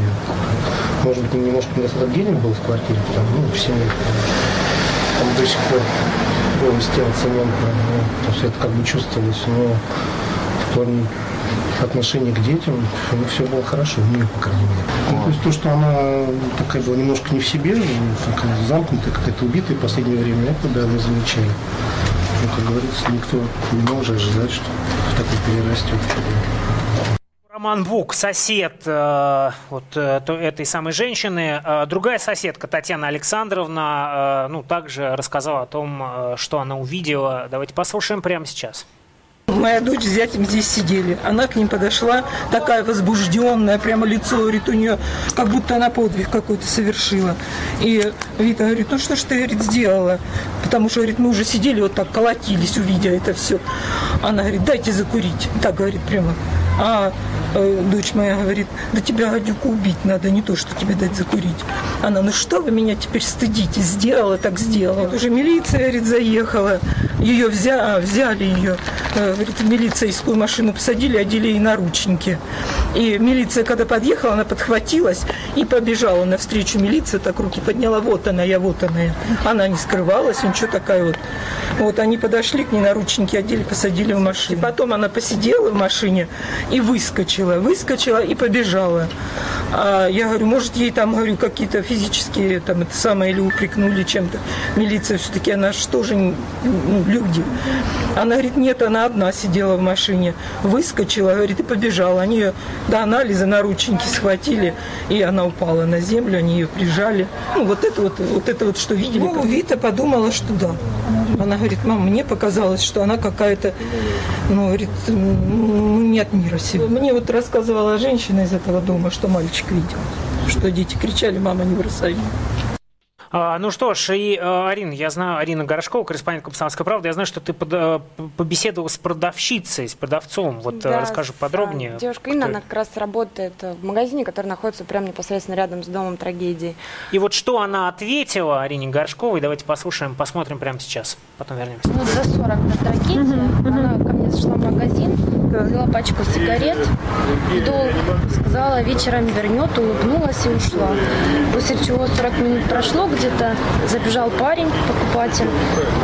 может 1.03 1.23
быть, 1.23 1.33
немножко 1.33 1.69
недостаток 1.77 2.09
был 2.09 2.53
в 2.53 2.61
квартире, 2.61 2.99
потому 3.07 3.27
ну, 3.41 3.53
в 3.53 3.59
семье. 3.59 3.89
Там 5.19 5.27
до 5.37 5.45
сих 5.47 5.59
пор 5.69 5.79
было 6.61 6.81
стен 6.81 7.05
цементно, 7.21 7.69
ну, 7.69 8.25
то 8.25 8.33
есть 8.33 8.43
это 8.43 8.53
как 8.59 8.71
бы 8.71 8.83
чувствовалось, 8.85 9.43
но 9.47 9.75
в 10.65 10.73
плане 10.73 11.05
отношение 11.81 12.33
к 12.33 12.41
детям, 12.41 12.75
все 13.29 13.45
было 13.45 13.63
хорошо, 13.63 14.01
у 14.01 14.15
нее, 14.15 14.27
по 14.27 14.39
крайней 14.39 14.63
мере. 14.63 14.83
Ну, 15.11 15.23
то 15.23 15.29
есть 15.29 15.41
то, 15.43 15.51
что 15.51 15.71
она 15.71 16.25
такая 16.57 16.81
была 16.81 16.95
немножко 16.95 17.33
не 17.33 17.39
в 17.39 17.47
себе, 17.47 17.75
такая 18.25 18.55
замкнутая, 18.67 19.11
какая-то 19.13 19.45
убитая 19.45 19.77
в 19.77 19.81
последнее 19.81 20.17
время, 20.17 20.51
это 20.51 20.67
да, 20.69 20.87
мы 20.87 20.99
замечаем. 20.99 21.51
Но, 22.43 22.55
как 22.55 22.65
говорится, 22.65 23.11
никто 23.11 23.37
не 23.71 23.93
может 23.93 24.15
ожидать, 24.15 24.51
что 24.51 24.65
в 24.65 25.17
такой 25.17 25.37
перерастет. 25.45 25.99
Роман 27.55 27.85
Бук, 27.85 28.13
сосед 28.13 28.81
э, 28.85 29.51
вот 29.69 29.85
э, 29.95 30.19
этой 30.27 30.65
самой 30.65 30.91
женщины. 30.91 31.61
Э, 31.63 31.85
другая 31.85 32.17
соседка, 32.19 32.67
Татьяна 32.67 33.07
Александровна, 33.07 34.45
э, 34.45 34.51
ну, 34.51 34.61
также 34.61 35.15
рассказала 35.15 35.61
о 35.61 35.65
том, 35.65 36.03
э, 36.03 36.33
что 36.35 36.59
она 36.59 36.75
увидела. 36.75 37.47
Давайте 37.49 37.73
послушаем 37.73 38.21
прямо 38.21 38.45
сейчас. 38.45 38.85
Моя 39.47 39.79
дочь 39.79 40.03
с 40.03 40.09
зятем 40.09 40.45
здесь 40.45 40.67
сидели. 40.67 41.17
Она 41.23 41.47
к 41.47 41.55
ним 41.55 41.67
подошла, 41.67 42.23
такая 42.51 42.83
возбужденная, 42.83 43.79
прямо 43.79 44.05
лицо, 44.05 44.37
говорит, 44.37 44.67
у 44.69 44.73
нее, 44.73 44.99
как 45.35 45.49
будто 45.49 45.75
она 45.77 45.89
подвиг 45.89 46.29
какой-то 46.29 46.67
совершила. 46.67 47.35
И 47.79 48.11
Вита 48.37 48.65
говорит, 48.65 48.87
ну 48.91 48.99
что 48.99 49.15
ж 49.15 49.21
ты, 49.21 49.37
говорит, 49.37 49.63
сделала? 49.63 50.19
Потому 50.63 50.89
что, 50.89 50.99
говорит, 50.99 51.19
мы 51.19 51.29
уже 51.29 51.43
сидели 51.45 51.81
вот 51.81 51.93
так, 51.93 52.11
колотились, 52.11 52.77
увидя 52.77 53.09
это 53.09 53.33
все. 53.33 53.59
Она 54.21 54.43
говорит, 54.43 54.65
дайте 54.65 54.91
закурить. 54.91 55.49
Так 55.61 55.75
говорит 55.75 56.01
прямо. 56.01 56.33
А 56.77 57.13
э, 57.53 57.83
дочь 57.89 58.13
моя 58.13 58.35
говорит, 58.35 58.67
да 58.93 58.99
тебя, 58.99 59.31
гадюку, 59.31 59.69
убить 59.69 60.03
надо, 60.03 60.29
не 60.29 60.41
то, 60.41 60.55
что 60.55 60.75
тебе 60.75 60.93
дать 60.93 61.15
закурить. 61.15 61.55
Она, 62.03 62.21
ну 62.21 62.31
что 62.31 62.61
вы 62.61 62.71
меня 62.71 62.95
теперь 62.95 63.23
стыдите? 63.23 63.79
Сделала, 63.81 64.37
так 64.37 64.59
сделала. 64.59 65.07
Уже 65.15 65.29
милиция, 65.29 65.79
говорит, 65.79 66.05
заехала. 66.05 66.79
Ее 67.19 67.47
взя, 67.47 67.99
взяли 67.99 68.43
ее, 68.43 68.77
э, 69.15 69.33
говорит, 69.33 69.59
в 69.59 69.69
милицейскую 69.69 70.35
машину 70.35 70.73
посадили, 70.73 71.17
одели 71.17 71.47
ей 71.47 71.59
наручники. 71.59 72.37
И 72.93 73.17
милиция, 73.17 73.63
когда 73.63 73.85
подъехала, 73.85 74.33
она 74.33 74.43
подхватилась 74.43 75.21
и 75.55 75.65
побежала 75.65 76.25
навстречу 76.25 76.79
милиции, 76.79 77.17
так 77.17 77.39
руки 77.39 77.61
подняла, 77.61 77.99
вот 77.99 78.27
она, 78.27 78.43
я, 78.43 78.59
вот 78.59 78.83
она. 78.83 79.13
Она 79.45 79.67
не 79.67 79.77
скрывалась, 79.77 80.43
ничего 80.43 80.67
такая 80.67 81.05
вот. 81.05 81.17
Вот 81.79 81.99
они 81.99 82.17
подошли 82.17 82.63
к 82.63 82.71
ней, 82.71 82.81
наручники 82.81 83.35
одели, 83.35 83.63
посадили 83.63 84.13
в 84.13 84.19
машину. 84.19 84.61
Потом 84.61 84.93
она 84.93 85.09
посидела 85.09 85.69
в 85.69 85.73
машине 85.73 86.27
и 86.71 86.79
выскочила, 86.79 87.59
выскочила 87.59 88.23
и 88.23 88.35
побежала. 88.35 89.07
А 89.77 90.07
я 90.07 90.27
говорю, 90.27 90.45
может, 90.45 90.77
ей 90.77 90.89
там, 90.89 91.13
говорю, 91.13 91.35
какие-то 91.35 91.81
физические, 91.81 92.61
там, 92.61 92.83
это 92.83 92.95
самое, 92.95 93.33
или 93.33 93.41
упрекнули 93.41 94.03
чем-то. 94.03 94.39
Милиция 94.77 95.17
все-таки, 95.17 95.51
она 95.51 95.73
же 95.73 95.85
тоже 95.89 96.15
ну, 96.15 96.33
люди. 97.05 97.43
Она 98.15 98.35
говорит, 98.35 98.55
нет, 98.55 98.81
она 98.81 99.05
одна 99.05 99.33
сидела 99.33 99.75
в 99.75 99.81
машине. 99.81 100.33
Выскочила, 100.63 101.33
говорит, 101.33 101.59
и 101.59 101.63
побежала. 101.63 102.21
Они 102.21 102.37
ее 102.37 102.53
до 102.87 103.03
анализа 103.03 103.45
наручники 103.45 104.05
схватили, 104.05 104.73
и 105.09 105.21
она 105.21 105.45
упала 105.45 105.83
на 105.83 105.99
землю, 105.99 106.37
они 106.37 106.53
ее 106.53 106.67
прижали. 106.67 107.27
Ну, 107.53 107.65
вот 107.65 107.83
это 107.83 108.01
вот, 108.01 108.17
вот 108.17 108.47
это 108.47 108.65
вот, 108.65 108.77
что 108.77 108.95
видели. 108.95 109.19
Ну, 109.19 109.43
Вита 109.43 109.75
подумала, 109.75 110.31
что 110.31 110.53
да. 110.53 110.71
Она 111.39 111.57
говорит, 111.57 111.83
мам, 111.83 112.05
мне 112.07 112.23
показалось, 112.23 112.81
что 112.81 113.03
она 113.03 113.17
какая-то, 113.17 113.73
ну, 114.49 114.67
говорит, 114.67 114.89
ну, 115.07 115.99
не 115.99 116.19
от 116.19 116.33
мира 116.33 116.57
себе. 116.57 116.87
Мне 116.87 117.13
вот 117.13 117.29
рассказывала 117.29 117.97
женщина 117.97 118.41
из 118.41 118.53
этого 118.53 118.81
дома, 118.81 119.11
что 119.11 119.27
мальчик 119.27 119.71
видел, 119.71 119.97
что 120.47 120.71
дети 120.71 120.95
кричали, 120.95 121.37
мама, 121.37 121.63
не 121.63 121.75
бросай. 121.75 122.15
А, 123.37 123.59
ну 123.59 123.69
что 123.69 123.93
ж, 123.93 124.15
и, 124.15 124.39
э, 124.41 124.67
Арина, 124.69 124.93
я 124.93 125.09
знаю, 125.09 125.39
Арина 125.39 125.65
Горошкова, 125.65 126.05
корреспондент 126.05 126.45
«Комсомольской 126.45 126.85
правды», 126.85 127.09
я 127.09 127.13
знаю, 127.13 127.25
что 127.25 127.41
ты 127.41 127.51
под, 127.51 127.67
э, 127.73 127.99
побеседовала 128.37 128.87
с 128.87 128.97
продавщицей, 128.97 129.89
с 129.89 129.93
продавцом. 129.93 130.61
Вот 130.61 130.75
э, 130.75 130.89
да, 130.89 131.01
расскажи 131.01 131.33
подробнее. 131.33 131.97
Девушка 131.99 132.29
Инна, 132.29 132.45
она 132.45 132.61
как 132.61 132.71
раз 132.71 132.95
работает 132.95 133.61
в 133.61 133.83
магазине, 133.83 134.23
который 134.23 134.47
находится 134.47 134.85
прямо 134.85 135.07
непосредственно 135.07 135.55
рядом 135.55 135.83
с 135.83 135.87
домом 135.87 136.15
трагедии. 136.15 136.77
И 137.11 137.19
вот 137.19 137.33
что 137.33 137.59
она 137.59 137.89
ответила 137.89 138.61
Арине 138.61 138.87
Горшковой, 138.87 139.41
давайте 139.41 139.65
послушаем, 139.65 140.15
посмотрим 140.15 140.57
прямо 140.57 140.79
сейчас, 140.79 141.17
потом 141.37 141.57
вернемся. 141.57 141.89
Ну, 141.89 142.05
за 142.05 142.23
40 142.23 142.67
до 142.69 142.77
трагедии, 142.77 143.67
она 143.67 143.97
ко 144.01 144.13
мне 144.13 144.31
зашла 144.31 144.53
в 144.53 144.63
магазин, 144.63 145.34
взяла 145.63 145.87
пачку 145.87 146.23
сигарет 146.23 146.77
в 146.77 147.65
долг, 147.65 147.91
сказала, 148.31 148.81
вечером 148.81 149.25
вернет, 149.27 149.77
улыбнулась 149.77 150.45
и 150.45 150.49
ушла. 150.49 150.89
После 151.53 151.77
чего 151.85 152.07
40 152.07 152.39
минут 152.39 152.63
прошло 152.65 153.07
где-то, 153.07 153.55
забежал 153.87 154.29
парень, 154.29 154.69
покупатель, 154.87 155.47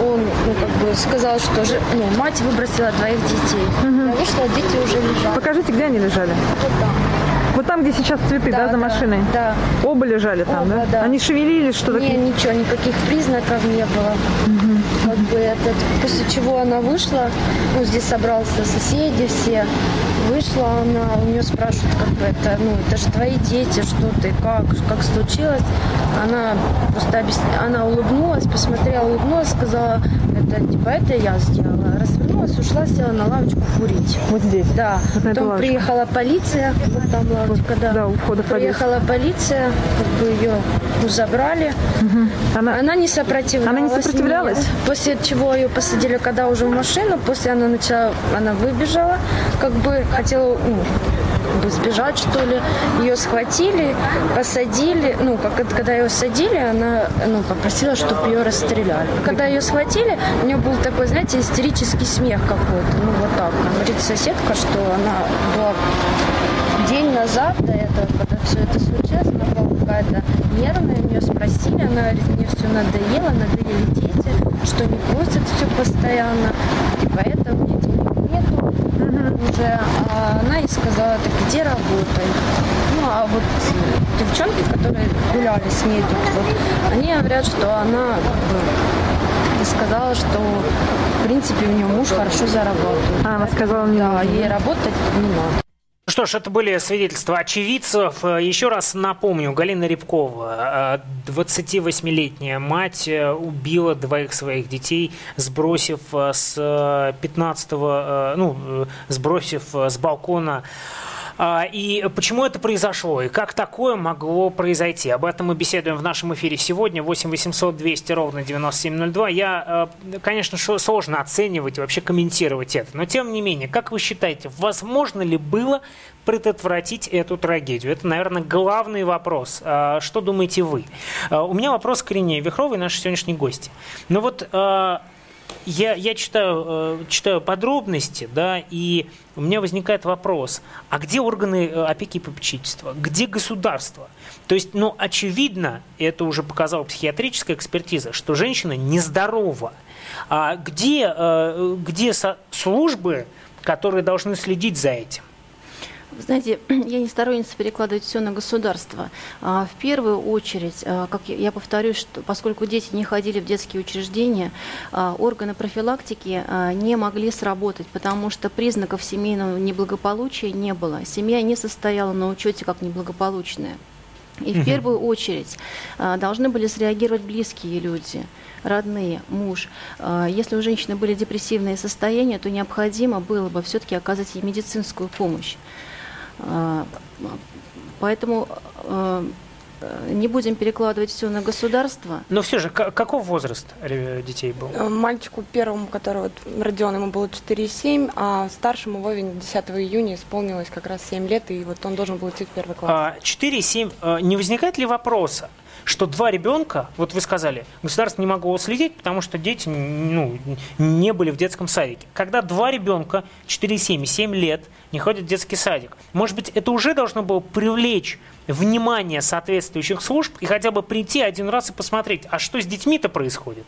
он 0.02 0.22
ну, 0.22 0.54
как 0.60 0.70
бы 0.70 0.96
сказал, 0.96 1.40
что 1.40 1.66
же, 1.66 1.80
ну, 1.94 2.04
мать 2.18 2.40
выбросила 2.42 2.92
двоих 2.92 3.20
детей. 3.24 3.66
Я 3.84 4.14
вышла, 4.14 4.48
дети 4.56 4.78
уже 4.84 4.98
лежали. 4.98 5.36
Покажите, 5.36 5.72
где 5.72 5.86
они 5.86 6.00
лежали? 6.00 6.32
Вот 6.62 6.72
там. 6.80 7.31
Вот 7.56 7.66
там, 7.66 7.82
где 7.82 7.92
сейчас 7.92 8.20
цветы, 8.28 8.52
да, 8.52 8.68
за 8.68 8.74
да, 8.74 8.78
машиной? 8.78 9.20
Да. 9.34 9.56
Оба 9.84 10.06
лежали 10.06 10.44
там, 10.44 10.64
Оба, 10.64 10.70
да? 10.70 10.86
да. 10.92 11.02
Они 11.04 11.20
шевелились, 11.20 11.76
что-то? 11.76 12.00
Не, 12.00 12.16
ничего, 12.16 12.54
никаких 12.54 12.96
признаков 13.08 13.64
не 13.66 13.86
было. 13.86 14.14
Как 15.06 15.18
бы 15.18 15.38
этот, 15.38 15.76
после 16.02 16.26
чего 16.30 16.60
она 16.60 16.80
вышла, 16.80 17.30
ну, 17.78 17.84
здесь 17.84 18.04
собрался 18.04 18.64
соседи 18.66 19.28
все, 19.28 19.66
вышла 20.30 20.82
она, 20.82 21.22
у 21.22 21.26
нее 21.26 21.44
спрашивают, 21.44 21.96
как 21.98 22.10
бы 22.10 22.26
это, 22.26 22.58
ну, 22.60 22.72
это 22.88 22.98
же 22.98 23.06
твои 23.12 23.36
дети, 23.38 23.82
что 23.82 24.10
ты, 24.22 24.34
как, 24.42 24.66
как 24.88 25.04
случилось. 25.04 25.62
Она 26.24 26.54
просто 26.92 27.20
объясня... 27.20 27.44
она 27.66 27.86
улыбнулась, 27.86 28.46
посмотрела, 28.46 29.06
улыбнулась, 29.06 29.50
сказала, 29.50 30.02
это 30.36 30.66
типа 30.66 30.90
это 30.90 31.16
я 31.16 31.38
сделала. 31.40 31.98
Развернулась, 32.00 32.58
ушла, 32.58 32.86
села 32.86 33.12
на 33.12 33.28
лавочку 33.28 33.62
курить. 33.78 34.18
Вот 34.30 34.42
здесь? 34.42 34.68
Да. 34.76 35.00
Вот 35.16 35.24
Потом 35.24 35.58
приехала 35.58 36.06
полиция, 36.14 36.74
вот 36.88 37.12
там 37.12 37.32
лавочка, 37.32 37.51
да. 37.80 37.94
Да, 37.94 38.08
у 38.08 38.14
входа 38.14 38.44
в. 38.44 38.48
Приехала 38.48 39.02
полиция, 39.08 39.72
как 39.98 40.08
бы 40.20 40.32
ее 40.32 40.54
забрали. 41.08 41.74
Она... 42.56 42.96
не 42.96 43.08
сопротивлялась. 43.08 43.70
Она 43.70 43.80
не 43.82 43.90
сопротивлялась? 43.90 44.58
нет. 44.58 44.68
После 44.86 45.18
чего 45.22 45.56
ее 45.56 45.70
посадили, 45.70 46.18
когда 46.18 46.48
уже 46.48 46.66
в 46.66 46.70
машину, 46.70 47.18
после 47.18 47.52
она 47.52 47.68
начала, 47.68 48.14
она 48.36 48.54
выбежала, 48.54 49.18
как 49.60 49.72
бы 49.72 50.04
хотела 50.12 50.58
ну, 50.58 50.78
как 51.52 51.62
бы 51.64 51.70
сбежать, 51.70 52.18
что 52.18 52.44
ли. 52.46 52.60
Ее 53.02 53.16
схватили, 53.16 53.96
посадили. 54.36 55.18
Ну, 55.20 55.38
как 55.38 55.68
когда 55.70 55.94
ее 55.94 56.10
садили, 56.10 56.58
она 56.58 57.04
ну, 57.28 57.42
попросила, 57.44 57.96
чтобы 57.96 58.30
ее 58.30 58.44
расстреляли. 58.44 59.08
Когда 59.26 59.46
ее 59.46 59.62
схватили, 59.62 60.18
у 60.44 60.46
нее 60.46 60.58
был 60.58 60.76
такой, 60.84 61.08
знаете, 61.08 61.40
истерический 61.40 62.06
смех 62.06 62.42
какой-то. 62.42 62.98
Ну, 63.04 63.12
вот 63.20 63.30
так. 63.38 63.52
Говорит 63.76 64.00
соседка, 64.00 64.54
что 64.54 64.78
она 64.94 65.26
была 65.56 65.74
назад 67.22 67.56
до 67.60 67.74
этого, 67.74 68.08
когда 68.18 68.36
все 68.44 68.60
это 68.60 68.80
случилось, 68.80 69.28
она 69.28 69.46
была 69.54 69.80
какая-то 69.80 70.24
нервная, 70.58 70.96
у 70.96 71.08
нее 71.08 71.22
спросили, 71.22 71.84
она 71.84 72.02
говорит, 72.02 72.28
мне 72.30 72.48
все 72.48 72.68
надоело, 72.68 73.30
надоели 73.30 73.86
дети, 73.94 74.32
что 74.66 74.86
не 74.86 74.98
просят 74.98 75.44
все 75.56 75.68
постоянно, 75.78 76.52
и 77.04 77.08
поэтому 77.08 77.68
мне 77.68 77.80
денег 77.80 78.16
нету 78.32 78.74
уже. 79.48 79.80
А 80.10 80.42
она 80.44 80.58
ей 80.58 80.68
сказала, 80.68 81.18
так 81.24 81.48
иди 81.48 81.62
работай. 81.62 82.26
Ну, 82.96 83.08
а 83.08 83.28
вот 83.28 83.44
девчонки, 84.20 84.64
которые 84.74 85.06
гуляли 85.32 85.70
с 85.70 85.86
ней 85.86 86.02
тут, 86.02 86.34
вот, 86.34 86.56
они 86.92 87.14
говорят, 87.14 87.46
что 87.46 87.82
она 87.82 88.16
как 88.16 89.60
бы, 89.60 89.66
сказала, 89.66 90.16
что 90.16 90.40
в 91.20 91.28
принципе 91.28 91.68
у 91.68 91.72
нее 91.72 91.86
муж 91.86 92.10
хорошо 92.10 92.48
зарабатывает. 92.48 93.26
А, 93.26 93.36
она 93.36 93.48
сказала, 93.48 93.86
не 93.86 94.00
Да, 94.00 94.24
ей 94.24 94.48
работать 94.48 94.94
не 95.16 95.28
надо. 95.36 95.61
Что 96.12 96.26
ж, 96.26 96.36
это 96.36 96.50
были 96.50 96.78
свидетельства 96.80 97.38
очевидцев. 97.38 98.26
Э, 98.26 98.44
Еще 98.44 98.68
раз 98.68 98.96
напомню, 98.96 99.54
Галина 99.54 99.86
Рябкова, 99.86 101.00
э, 101.26 101.32
28-летняя 101.32 102.60
мать, 102.60 103.08
э, 103.08 103.32
убила 103.32 103.96
двоих 103.96 104.34
своих 104.34 104.68
детей, 104.68 105.14
сбросив 105.38 106.02
э, 106.12 106.34
с 106.34 107.16
15 107.22 107.72
ну, 107.72 108.58
э, 108.60 108.86
сбросив 109.08 109.74
э, 109.74 109.90
с 109.90 109.98
балкона 109.98 110.64
И 111.74 112.06
почему 112.16 112.46
это 112.46 112.60
произошло? 112.60 113.22
И 113.24 113.30
как 113.30 113.54
такое 113.54 113.96
могло 113.96 114.52
произойти? 114.52 115.10
Об 115.10 115.26
этом 115.26 115.48
мы 115.48 115.56
беседуем 115.56 115.98
в 115.98 116.04
нашем 116.04 116.34
эфире 116.36 116.56
сегодня. 116.58 117.02
8 117.02 117.32
800 117.32 117.76
200 117.78 118.12
ровно 118.12 118.44
9702. 118.44 119.30
Я, 119.30 119.90
э, 120.14 120.20
конечно, 120.20 120.58
сложно 120.58 121.20
оценивать 121.20 121.78
и 121.78 121.82
вообще 121.82 122.02
комментировать 122.02 122.76
это. 122.76 122.96
Но 122.96 123.06
тем 123.06 123.34
не 123.34 123.42
менее, 123.42 123.68
как 123.68 123.92
вы 123.92 123.98
считаете, 123.98 124.52
возможно 124.58 125.22
ли 125.22 125.38
было 125.38 125.82
предотвратить 126.26 127.08
эту 127.08 127.38
трагедию? 127.38 127.92
Это, 127.92 128.08
наверное, 128.08 128.44
главный 128.44 129.04
вопрос. 129.04 129.62
А, 129.64 130.00
Что 130.00 130.22
думаете 130.22 130.62
вы? 130.62 130.86
А, 131.30 131.44
У 131.44 131.54
меня 131.54 131.72
вопрос 131.72 132.04
к 132.04 132.12
Ирине 132.12 132.40
Вихровой, 132.40 132.78
нашей 132.78 133.00
сегодняшней 133.00 133.34
гости. 133.34 133.72
Ну 134.10 134.22
вот 134.22 134.48
а, 134.52 135.02
я, 135.66 135.94
я 135.94 136.16
читаю, 136.16 136.66
э, 136.68 137.00
читаю 137.10 137.42
подробности, 137.42 138.30
да, 138.34 138.64
и 138.70 139.08
у 139.36 139.42
меня 139.42 139.62
возникает 139.62 140.06
вопрос, 140.06 140.62
а 140.90 141.00
где 141.00 141.22
органы 141.22 141.68
э, 141.68 141.84
опеки 141.84 142.18
и 142.18 142.20
попечительства, 142.20 142.94
где 142.94 143.28
государство? 143.28 144.10
То 144.48 144.56
есть, 144.56 144.74
ну, 144.74 144.96
очевидно, 144.98 145.82
это 145.98 146.26
уже 146.26 146.44
показала 146.44 146.84
психиатрическая 146.84 147.56
экспертиза, 147.56 148.14
что 148.14 148.36
женщина 148.36 148.76
нездорова. 148.76 149.74
А 150.30 150.56
где, 150.56 151.14
э, 151.16 151.78
где 151.86 152.12
службы, 152.52 153.26
которые 153.62 154.04
должны 154.04 154.36
следить 154.36 154.78
за 154.78 154.90
этим? 154.90 155.24
Вы 156.12 156.22
знаете, 156.24 156.60
я 156.70 157.00
не 157.00 157.08
сторонница 157.08 157.56
перекладывать 157.56 158.04
все 158.04 158.20
на 158.20 158.32
государство. 158.32 159.10
А, 159.42 159.66
В 159.66 159.80
первую 159.80 160.20
очередь, 160.22 160.84
а, 160.86 161.08
как 161.08 161.22
я- 161.28 161.52
повторюсь, 161.52 161.98
что 161.98 162.22
поскольку 162.22 162.66
дети 162.66 162.90
не 162.94 163.04
ходили 163.04 163.40
в 163.40 163.46
детские 163.46 163.82
учреждения, 163.82 164.52
а, 164.92 165.16
органы 165.18 165.54
профилактики 165.54 166.44
не 166.74 166.96
могли 166.96 167.32
сработать, 167.32 167.88
потому 167.88 168.30
что 168.30 168.50
признаков 168.50 169.04
семейного 169.04 169.58
неблагополучия 169.58 170.52
не 170.52 170.74
было. 170.74 171.06
Семья 171.06 171.42
не 171.42 171.56
состояла 171.56 172.14
на 172.14 172.28
учете 172.30 172.66
как 172.66 172.82
неблагополучная. 172.82 173.78
И 174.40 174.54
в 174.54 174.66
первую 174.66 175.00
очередь 175.00 175.58
должны 176.18 176.50
были 176.50 176.66
среагировать 176.66 177.22
близкие 177.22 177.80
люди, 177.80 178.26
родные, 178.64 179.22
муж. 179.30 179.70
Если 180.28 180.56
у 180.56 180.62
женщины 180.64 180.96
были 180.96 181.14
депрессивные 181.14 181.78
состояния, 181.78 182.40
то 182.40 182.50
необходимо 182.50 183.20
было 183.20 183.50
бы 183.50 183.62
все-таки 183.62 183.94
оказать 183.94 184.34
ей 184.34 184.42
медицинскую 184.44 185.10
помощь. 185.10 185.58
А, 186.48 186.86
Поэтому 188.00 188.48
э, 188.84 189.26
э, 189.82 190.10
не 190.12 190.28
будем 190.28 190.56
перекладывать 190.56 191.12
все 191.12 191.30
на 191.30 191.42
государство. 191.42 192.24
Но 192.30 192.42
все 192.42 192.58
же, 192.58 192.70
ка- 192.72 192.90
каков 192.90 193.26
возраст 193.26 193.68
э, 193.82 194.24
детей 194.24 194.54
был? 194.54 194.70
Э, 194.74 194.90
Мальчику 194.90 195.44
первому, 195.52 195.86
который 195.86 196.24
вот 196.24 196.32
роден, 196.60 196.96
ему 196.96 197.12
было 197.12 197.28
4,7, 197.28 198.12
а 198.16 198.50
старшему 198.50 199.02
Вове 199.02 199.22
10 199.22 199.56
июня 199.72 200.16
исполнилось 200.16 200.70
как 200.74 200.88
раз 200.88 201.02
7 201.12 201.28
лет, 201.28 201.52
и 201.52 201.64
вот 201.64 201.86
он 201.86 201.96
должен 201.96 202.18
был 202.18 202.30
идти 202.30 202.46
в 202.46 202.50
первый 202.50 202.74
класс. 202.76 202.92
А, 202.92 203.18
4,7. 203.22 203.92
а, 204.02 204.18
Не 204.20 204.36
возникает 204.36 204.80
ли 204.80 204.88
вопроса, 204.88 205.50
что 205.84 206.06
два 206.06 206.32
ребенка, 206.32 206.90
вот 206.98 207.14
вы 207.14 207.22
сказали, 207.22 207.66
государство 207.84 208.22
не 208.22 208.28
могло 208.28 208.58
следить, 208.58 208.96
потому 208.96 209.22
что 209.22 209.38
дети 209.38 209.70
ну, 209.70 210.38
не 210.78 211.14
были 211.14 211.32
в 211.32 211.38
детском 211.38 211.68
садике. 211.68 212.08
Когда 212.14 212.42
два 212.42 212.72
ребенка, 212.72 213.24
4,7 213.48 214.04
и 214.04 214.06
7 214.06 214.36
лет, 214.36 214.66
не 214.92 215.00
ходят 215.00 215.24
в 215.24 215.28
детский 215.28 215.56
садик, 215.56 215.98
может 216.14 216.36
быть, 216.36 216.50
это 216.50 216.72
уже 216.72 216.94
должно 216.94 217.24
было 217.24 217.40
привлечь 217.40 218.20
внимание 218.48 219.22
соответствующих 219.22 220.02
служб 220.02 220.34
и 220.40 220.46
хотя 220.46 220.72
бы 220.72 220.84
прийти 220.84 221.22
один 221.22 221.50
раз 221.50 221.70
и 221.70 221.74
посмотреть, 221.74 222.24
а 222.30 222.40
что 222.40 222.62
с 222.62 222.66
детьми-то 222.66 223.10
происходит? 223.10 223.66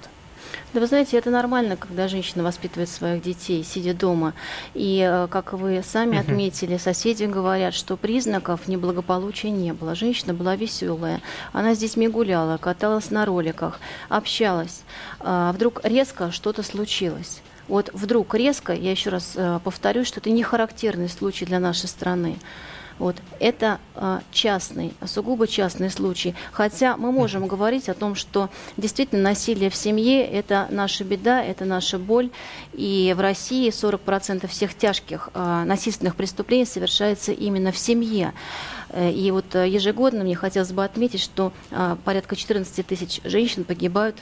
Да 0.74 0.80
вы 0.80 0.88
знаете, 0.88 1.18
это 1.18 1.30
нормально, 1.30 1.78
когда 1.78 2.08
женщина 2.08 2.44
воспитывает 2.44 2.90
своих 2.90 3.22
детей, 3.22 3.64
сидя 3.64 3.94
дома. 3.94 4.34
И, 4.74 5.08
э, 5.08 5.28
как 5.30 5.54
вы 5.54 5.84
сами 5.84 6.18
отметили, 6.18 6.78
соседи 6.78 7.26
говорят, 7.26 7.76
что 7.76 7.96
признаков 7.96 8.68
неблагополучия 8.68 9.52
не 9.52 9.72
было. 9.72 9.94
Женщина 9.94 10.34
была 10.34 10.56
веселая, 10.56 11.22
она 11.52 11.76
с 11.76 11.78
детьми 11.78 12.08
гуляла, 12.08 12.58
каталась 12.58 13.12
на 13.12 13.24
роликах, 13.24 13.80
общалась. 14.10 14.82
А 15.20 15.52
вдруг 15.52 15.80
резко 15.84 16.32
что-то 16.32 16.64
случилось. 16.64 17.44
Вот 17.68 17.92
вдруг 17.94 18.34
резко, 18.34 18.74
я 18.74 18.90
еще 18.90 19.12
раз 19.12 19.34
э, 19.36 19.60
повторю, 19.64 20.04
что 20.04 20.20
это 20.22 20.32
не 20.32 20.42
характерный 20.42 21.08
случай 21.08 21.46
для 21.46 21.60
нашей 21.60 21.88
страны. 21.88 22.38
Вот. 23.00 23.16
Это 23.40 23.80
а, 23.96 24.22
частный, 24.32 24.94
сугубо 25.06 25.48
частный 25.48 25.90
случай. 25.90 26.36
Хотя 26.52 26.98
мы 26.98 27.12
можем 27.12 27.48
говорить 27.48 27.90
о 27.90 27.94
том, 27.94 28.16
что 28.16 28.50
действительно 28.78 29.22
насилие 29.22 29.70
в 29.70 29.76
семье– 29.76 30.24
это 30.32 30.68
наша 30.70 31.04
беда, 31.04 31.44
это 31.44 31.66
наша 31.66 31.98
боль. 32.00 32.30
И 32.74 33.14
в 33.16 33.20
России 33.20 33.70
40% 33.70 34.48
всех 34.48 34.76
тяжких 34.76 35.30
а, 35.34 35.66
насильственных 35.66 36.16
преступлений 36.16 36.66
совершается 36.66 37.32
именно 37.32 37.72
в 37.72 37.78
семье. 37.78 38.34
Э, 38.90 39.12
И 39.12 39.32
вот 39.32 39.56
э, 39.56 39.68
ежегодно 39.68 40.24
мне 40.24 40.36
хотелось 40.36 40.72
бы 40.72 40.84
отметить, 40.84 41.22
что 41.22 41.52
а, 41.72 41.98
порядка 42.04 42.36
14 42.36 42.86
тысяч 42.86 43.22
женщин 43.24 43.64
погибают 43.64 44.16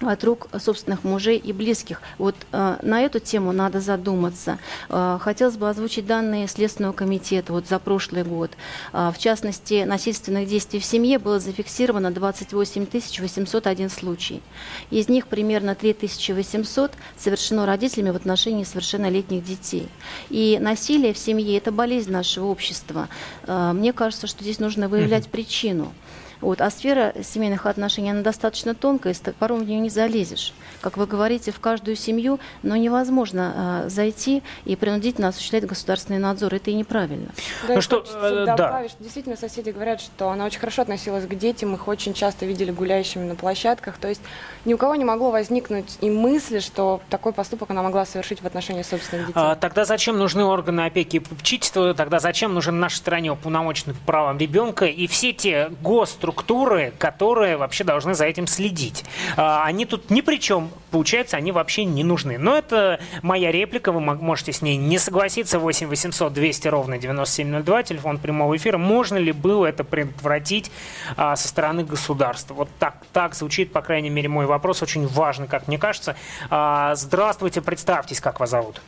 от 0.00 0.24
рук 0.24 0.48
собственных 0.58 1.04
мужей 1.04 1.38
и 1.38 1.52
близких. 1.52 2.00
Вот 2.18 2.34
э, 2.52 2.76
на 2.82 3.02
эту 3.02 3.18
тему 3.18 3.52
надо 3.52 3.80
задуматься. 3.80 4.58
Э, 4.88 5.18
хотелось 5.20 5.56
бы 5.56 5.68
озвучить 5.68 6.06
данные 6.06 6.48
Следственного 6.48 6.92
комитета 6.92 7.52
вот 7.52 7.66
за 7.66 7.78
прошлый 7.78 8.24
год. 8.24 8.50
Э, 8.92 9.10
в 9.14 9.18
частности, 9.18 9.84
насильственных 9.84 10.48
действий 10.48 10.80
в 10.80 10.84
семье 10.84 11.18
было 11.18 11.40
зафиксировано 11.40 12.10
28 12.10 12.86
801 13.20 13.90
случай. 13.90 14.42
Из 14.90 15.08
них 15.08 15.26
примерно 15.26 15.74
3800 15.74 16.92
совершено 17.16 17.66
родителями 17.66 18.10
в 18.10 18.16
отношении 18.16 18.64
совершеннолетних 18.64 19.44
детей. 19.44 19.88
И 20.30 20.58
насилие 20.60 21.12
в 21.12 21.18
семье– 21.18 21.56
это 21.58 21.72
болезнь 21.72 22.10
нашего 22.10 22.46
общества. 22.46 23.08
Э, 23.44 23.72
мне 23.72 23.92
кажется, 23.92 24.26
что 24.26 24.42
здесь 24.42 24.58
нужно 24.58 24.88
выявлять 24.88 25.28
причину. 25.28 25.92
Вот. 26.40 26.60
А 26.60 26.70
сфера 26.70 27.14
семейных 27.22 27.66
отношений, 27.66 28.10
она 28.10 28.22
достаточно 28.22 28.74
тонкая, 28.74 29.14
и 29.14 29.30
порой 29.38 29.60
в 29.60 29.66
нее 29.66 29.80
не 29.80 29.90
залезешь. 29.90 30.52
Как 30.80 30.96
вы 30.96 31.06
говорите, 31.06 31.50
в 31.50 31.60
каждую 31.60 31.96
семью, 31.96 32.38
но 32.62 32.76
невозможно 32.76 33.84
э, 33.86 33.88
зайти 33.88 34.42
и 34.64 34.76
принудительно 34.76 35.28
осуществлять 35.28 35.66
государственный 35.66 36.18
надзор. 36.18 36.54
Это 36.54 36.70
и 36.70 36.74
неправильно. 36.74 37.28
Да, 37.66 37.74
ну 37.74 37.80
что, 37.80 38.04
э, 38.06 38.44
да. 38.46 38.56
добавить, 38.56 38.90
что 38.90 39.02
действительно 39.02 39.36
соседи 39.36 39.70
говорят, 39.70 40.00
что 40.00 40.30
она 40.30 40.44
очень 40.44 40.60
хорошо 40.60 40.82
относилась 40.82 41.26
к 41.26 41.34
детям, 41.34 41.74
их 41.74 41.88
очень 41.88 42.14
часто 42.14 42.46
видели 42.46 42.70
гуляющими 42.70 43.24
на 43.24 43.34
площадках. 43.34 43.98
То 43.98 44.08
есть 44.08 44.20
ни 44.64 44.74
у 44.74 44.78
кого 44.78 44.94
не 44.94 45.04
могло 45.04 45.30
возникнуть 45.30 45.98
и 46.00 46.10
мысли, 46.10 46.60
что 46.60 47.00
такой 47.10 47.32
поступок 47.32 47.70
она 47.70 47.82
могла 47.82 48.04
совершить 48.04 48.42
в 48.42 48.46
отношении 48.46 48.82
собственных 48.82 49.28
детей. 49.28 49.40
А, 49.40 49.54
тогда 49.54 49.84
зачем 49.84 50.18
нужны 50.18 50.44
органы 50.44 50.82
опеки 50.82 51.16
и 51.16 51.20
попечительства? 51.20 51.94
Тогда 51.94 52.18
зачем 52.18 52.54
нужен 52.54 52.74
в 52.74 52.78
нашей 52.78 52.96
стране 52.96 53.32
уполномоченный 53.32 53.94
по 53.94 54.00
правам 54.06 54.38
ребенка 54.38 54.86
и 54.86 55.06
все 55.06 55.32
те 55.32 55.70
ГОСТ 55.82 56.25
структуры, 56.26 56.92
которые 56.98 57.56
вообще 57.56 57.84
должны 57.84 58.14
за 58.14 58.24
этим 58.24 58.48
следить. 58.48 59.04
А, 59.36 59.64
они 59.64 59.86
тут 59.86 60.10
ни 60.10 60.22
при 60.22 60.38
чем, 60.38 60.70
получается, 60.90 61.36
они 61.36 61.52
вообще 61.52 61.84
не 61.84 62.02
нужны. 62.02 62.36
Но 62.36 62.58
это 62.58 62.98
моя 63.22 63.52
реплика, 63.52 63.92
вы 63.92 64.00
можете 64.00 64.52
с 64.52 64.60
ней 64.60 64.76
не 64.76 64.98
согласиться. 64.98 65.60
8 65.60 65.86
800 65.86 66.32
200 66.32 66.66
ровно 66.68 66.98
9702, 66.98 67.82
телефон 67.84 68.18
прямого 68.18 68.56
эфира. 68.56 68.76
Можно 68.76 69.18
ли 69.18 69.30
было 69.30 69.66
это 69.66 69.84
предотвратить 69.84 70.72
а, 71.16 71.36
со 71.36 71.46
стороны 71.46 71.84
государства? 71.84 72.54
Вот 72.54 72.68
так, 72.80 72.96
так 73.12 73.36
звучит, 73.36 73.72
по 73.72 73.80
крайней 73.80 74.10
мере, 74.10 74.28
мой 74.28 74.46
вопрос. 74.46 74.82
Очень 74.82 75.06
важный, 75.06 75.46
как 75.46 75.68
мне 75.68 75.78
кажется. 75.78 76.16
А, 76.50 76.96
здравствуйте, 76.96 77.62
представьтесь, 77.62 78.20
как 78.20 78.40
вас 78.40 78.50
зовут. 78.50 78.82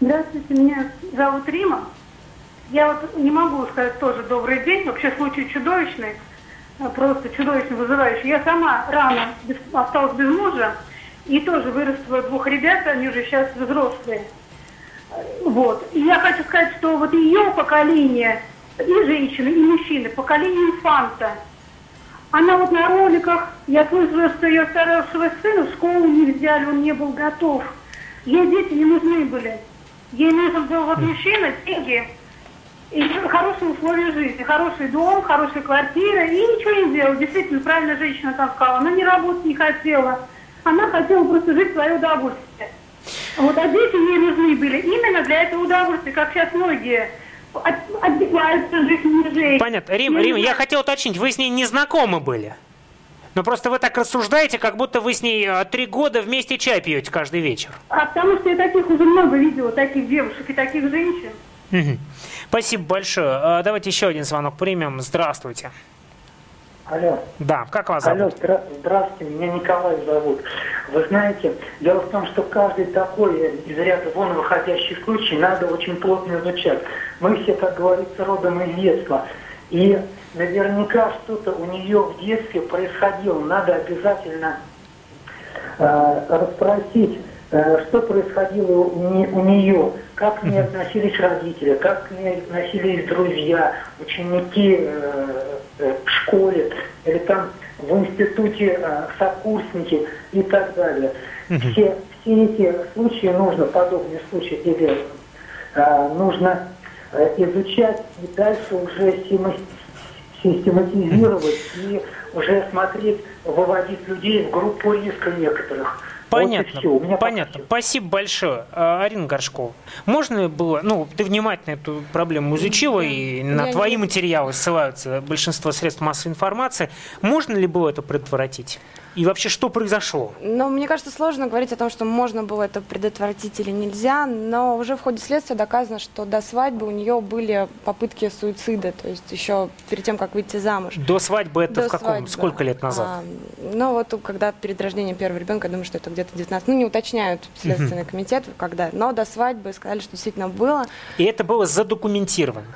Здравствуйте, 0.00 0.54
меня 0.54 0.90
зовут 1.14 1.48
Рима. 1.48 1.84
Я 2.72 2.94
вот 2.94 3.16
не 3.16 3.30
могу 3.30 3.64
сказать 3.66 4.00
тоже 4.00 4.24
добрый 4.24 4.64
день, 4.64 4.84
вообще 4.86 5.12
случай 5.16 5.48
чудовищный 5.48 6.16
просто 6.94 7.28
чудовищно 7.30 7.76
вызывающий. 7.76 8.28
Я 8.28 8.42
сама 8.44 8.86
рано 8.90 9.34
без, 9.44 9.56
осталась 9.72 10.14
без 10.14 10.28
мужа 10.28 10.76
и 11.26 11.40
тоже 11.40 11.70
вырастила 11.70 12.22
двух 12.22 12.46
ребят, 12.46 12.86
они 12.86 13.08
уже 13.08 13.24
сейчас 13.24 13.48
взрослые. 13.54 14.24
Вот. 15.44 15.88
И 15.92 16.00
я 16.00 16.20
хочу 16.20 16.42
сказать, 16.44 16.74
что 16.78 16.96
вот 16.96 17.12
ее 17.12 17.52
поколение, 17.56 18.42
и 18.78 19.06
женщины, 19.06 19.48
и 19.48 19.64
мужчины, 19.64 20.08
поколение 20.08 20.70
инфанта, 20.70 21.32
она 22.30 22.58
вот 22.58 22.70
на 22.72 22.88
роликах, 22.88 23.48
я 23.66 23.86
слышала, 23.86 24.28
что 24.30 24.46
ее 24.46 24.66
старшего 24.66 25.30
сына 25.42 25.64
в 25.64 25.72
школу 25.72 26.06
не 26.06 26.32
взяли, 26.32 26.66
он 26.66 26.82
не 26.82 26.92
был 26.92 27.12
готов. 27.12 27.64
Ей 28.26 28.46
дети 28.46 28.74
не 28.74 28.84
нужны 28.84 29.24
были. 29.24 29.58
Ей 30.12 30.30
нужен 30.30 30.66
был 30.66 30.84
вот 30.84 30.98
мужчина, 30.98 31.52
деньги, 31.64 32.06
и 32.90 33.02
хорошие 33.28 33.70
условия 33.70 34.12
жизни, 34.12 34.42
хороший 34.42 34.88
дом, 34.88 35.22
хорошая 35.22 35.62
квартира, 35.62 36.26
и 36.26 36.36
ничего 36.36 36.86
не 36.86 36.94
делал. 36.94 37.16
Действительно, 37.16 37.60
правильно 37.60 37.96
женщина 37.96 38.32
там 38.32 38.50
сказала, 38.54 38.78
она 38.78 38.90
не 38.92 39.04
работать 39.04 39.44
не 39.44 39.54
хотела, 39.54 40.26
она 40.64 40.88
хотела 40.90 41.24
просто 41.24 41.54
жить 41.54 41.70
в 41.70 41.74
свое 41.74 41.96
удовольствие. 41.96 42.70
Вот, 43.36 43.56
а 43.56 43.68
дети 43.68 43.94
ей 43.94 44.18
нужны 44.18 44.56
были 44.56 44.78
именно 44.78 45.22
для 45.22 45.44
этого 45.44 45.64
удовольствия, 45.64 46.12
как 46.12 46.32
сейчас 46.32 46.52
многие 46.52 47.10
отбиваются 47.52 48.82
жизнь 48.82 49.08
мужей. 49.08 49.58
Понятно. 49.58 49.92
Рим, 49.92 50.18
Рим, 50.18 50.36
я 50.36 50.54
хотел 50.54 50.80
уточнить, 50.80 51.18
вы 51.18 51.30
с 51.30 51.38
ней 51.38 51.48
не 51.48 51.64
знакомы 51.64 52.20
были? 52.20 52.54
Но 53.34 53.42
просто 53.42 53.70
вы 53.70 53.78
так 53.78 53.96
рассуждаете, 53.96 54.58
как 54.58 54.76
будто 54.76 55.00
вы 55.00 55.14
с 55.14 55.22
ней 55.22 55.46
а, 55.46 55.64
три 55.64 55.86
года 55.86 56.22
вместе 56.22 56.58
чай 56.58 56.80
пьете 56.80 57.10
каждый 57.10 57.40
вечер. 57.40 57.70
А 57.88 58.06
потому 58.06 58.36
что 58.38 58.48
я 58.48 58.56
таких 58.56 58.90
уже 58.90 59.04
много 59.04 59.36
видела, 59.36 59.70
таких 59.70 60.08
девушек 60.08 60.48
и 60.48 60.52
таких 60.52 60.90
женщин. 60.90 61.30
Спасибо 62.48 62.84
большое. 62.84 63.28
А, 63.30 63.62
давайте 63.62 63.90
еще 63.90 64.06
один 64.08 64.24
звонок 64.24 64.56
примем. 64.56 65.00
Здравствуйте. 65.00 65.70
Алло. 66.86 67.22
Да, 67.38 67.66
как 67.70 67.90
вас 67.90 68.04
зовут? 68.04 68.20
Алло, 68.20 68.30
здра- 68.30 68.62
здравствуйте, 68.80 69.34
меня 69.34 69.52
Николай 69.52 70.02
зовут. 70.06 70.40
Вы 70.90 71.06
знаете, 71.08 71.52
дело 71.80 72.00
в 72.00 72.08
том, 72.08 72.26
что 72.28 72.42
каждый 72.42 72.86
такой 72.86 73.50
из 73.66 73.76
ряда 73.76 74.10
вон 74.14 74.32
выходящий 74.32 74.96
случай 75.04 75.36
надо 75.36 75.66
очень 75.66 75.96
плотно 75.96 76.38
изучать. 76.38 76.78
Мы 77.20 77.42
все, 77.42 77.52
как 77.52 77.76
говорится, 77.76 78.24
родом 78.24 78.62
из 78.62 78.74
детства. 78.76 79.26
И 79.68 80.00
наверняка 80.32 81.12
что-то 81.24 81.52
у 81.52 81.66
нее 81.66 82.00
в 82.00 82.18
детстве 82.24 82.62
происходило. 82.62 83.38
Надо 83.40 83.74
обязательно 83.74 84.56
э, 85.78 86.26
расспросить 86.30 87.20
что 87.50 88.02
происходило 88.02 88.80
у 88.82 89.44
нее, 89.44 89.92
как 90.14 90.40
к 90.40 90.42
ней 90.42 90.60
относились 90.60 91.18
родители, 91.18 91.74
как 91.74 92.08
к 92.08 92.10
ней 92.10 92.38
относились 92.38 93.06
друзья, 93.06 93.74
ученики 94.00 94.76
э, 94.80 95.58
э, 95.78 95.94
в 96.04 96.10
школе 96.10 96.70
или 97.06 97.18
там 97.18 97.50
в 97.78 97.90
институте 97.98 98.78
сокурсники 99.18 100.06
и 100.32 100.42
так 100.42 100.74
далее. 100.74 101.12
Все, 101.46 101.96
все 102.20 102.44
эти 102.44 102.74
случаи 102.92 103.28
нужно, 103.28 103.64
подобные 103.64 104.20
случаи, 104.28 104.56
или 104.64 104.98
нужно 106.18 106.68
изучать 107.38 108.02
и 108.22 108.26
дальше 108.36 108.74
уже 108.74 109.24
систематизировать 110.42 111.60
и 111.76 112.02
уже 112.34 112.66
смотреть, 112.70 113.24
выводить 113.44 114.06
людей 114.06 114.44
в 114.46 114.50
группу 114.50 114.92
риска 114.92 115.30
некоторых. 115.30 116.02
Понятно, 116.30 116.80
вот 116.82 117.20
понятно. 117.20 117.62
Спасибо 117.66 118.08
большое, 118.08 118.64
а, 118.72 119.02
Арина 119.02 119.26
Горшкова. 119.26 119.72
Можно 120.06 120.48
было, 120.48 120.80
ну, 120.82 121.08
ты 121.16 121.24
внимательно 121.24 121.74
эту 121.74 122.02
проблему 122.12 122.56
изучила, 122.56 123.00
и 123.00 123.42
на 123.42 123.72
твои 123.72 123.96
материалы 123.96 124.52
ссылаются 124.52 125.22
большинство 125.26 125.72
средств 125.72 126.00
массовой 126.00 126.32
информации. 126.32 126.90
Можно 127.22 127.56
ли 127.56 127.66
было 127.66 127.88
это 127.88 128.02
предотвратить? 128.02 128.78
И 129.14 129.24
вообще, 129.24 129.48
что 129.48 129.68
произошло? 129.68 130.32
Ну, 130.40 130.68
мне 130.68 130.86
кажется, 130.86 131.10
сложно 131.10 131.46
говорить 131.48 131.72
о 131.72 131.76
том, 131.76 131.90
что 131.90 132.04
можно 132.04 132.42
было 132.42 132.62
это 132.62 132.80
предотвратить 132.80 133.58
или 133.60 133.70
нельзя, 133.70 134.26
но 134.26 134.76
уже 134.76 134.96
в 134.96 135.00
ходе 135.00 135.18
следствия 135.18 135.56
доказано, 135.56 135.98
что 135.98 136.24
до 136.24 136.40
свадьбы 136.40 136.86
у 136.86 136.90
нее 136.90 137.20
были 137.20 137.68
попытки 137.84 138.28
суицида, 138.28 138.92
то 138.92 139.08
есть 139.08 139.30
еще 139.30 139.70
перед 139.88 140.04
тем, 140.04 140.18
как 140.18 140.34
выйти 140.34 140.58
замуж. 140.58 140.94
До 140.96 141.18
свадьбы 141.18 141.64
это 141.64 141.74
до 141.74 141.88
в 141.88 141.90
каком? 141.90 142.08
Свадьбы. 142.08 142.28
Сколько 142.28 142.64
лет 142.64 142.82
назад? 142.82 143.06
А, 143.06 143.24
ну, 143.72 143.92
вот 143.92 144.14
когда 144.22 144.52
перед 144.52 144.80
рождением 144.80 145.16
первого 145.16 145.38
ребенка, 145.38 145.66
я 145.66 145.72
думаю, 145.72 145.84
что 145.84 145.98
это 145.98 146.10
где-то 146.10 146.36
19, 146.36 146.68
ну, 146.68 146.74
не 146.74 146.84
уточняют 146.84 147.48
Следственный 147.60 148.04
комитет, 148.04 148.44
когда, 148.56 148.90
но 148.92 149.12
до 149.12 149.24
свадьбы 149.24 149.72
сказали, 149.72 150.00
что 150.00 150.12
действительно 150.12 150.48
было. 150.48 150.86
И 151.16 151.24
это 151.24 151.44
было 151.44 151.66
задокументировано? 151.66 152.66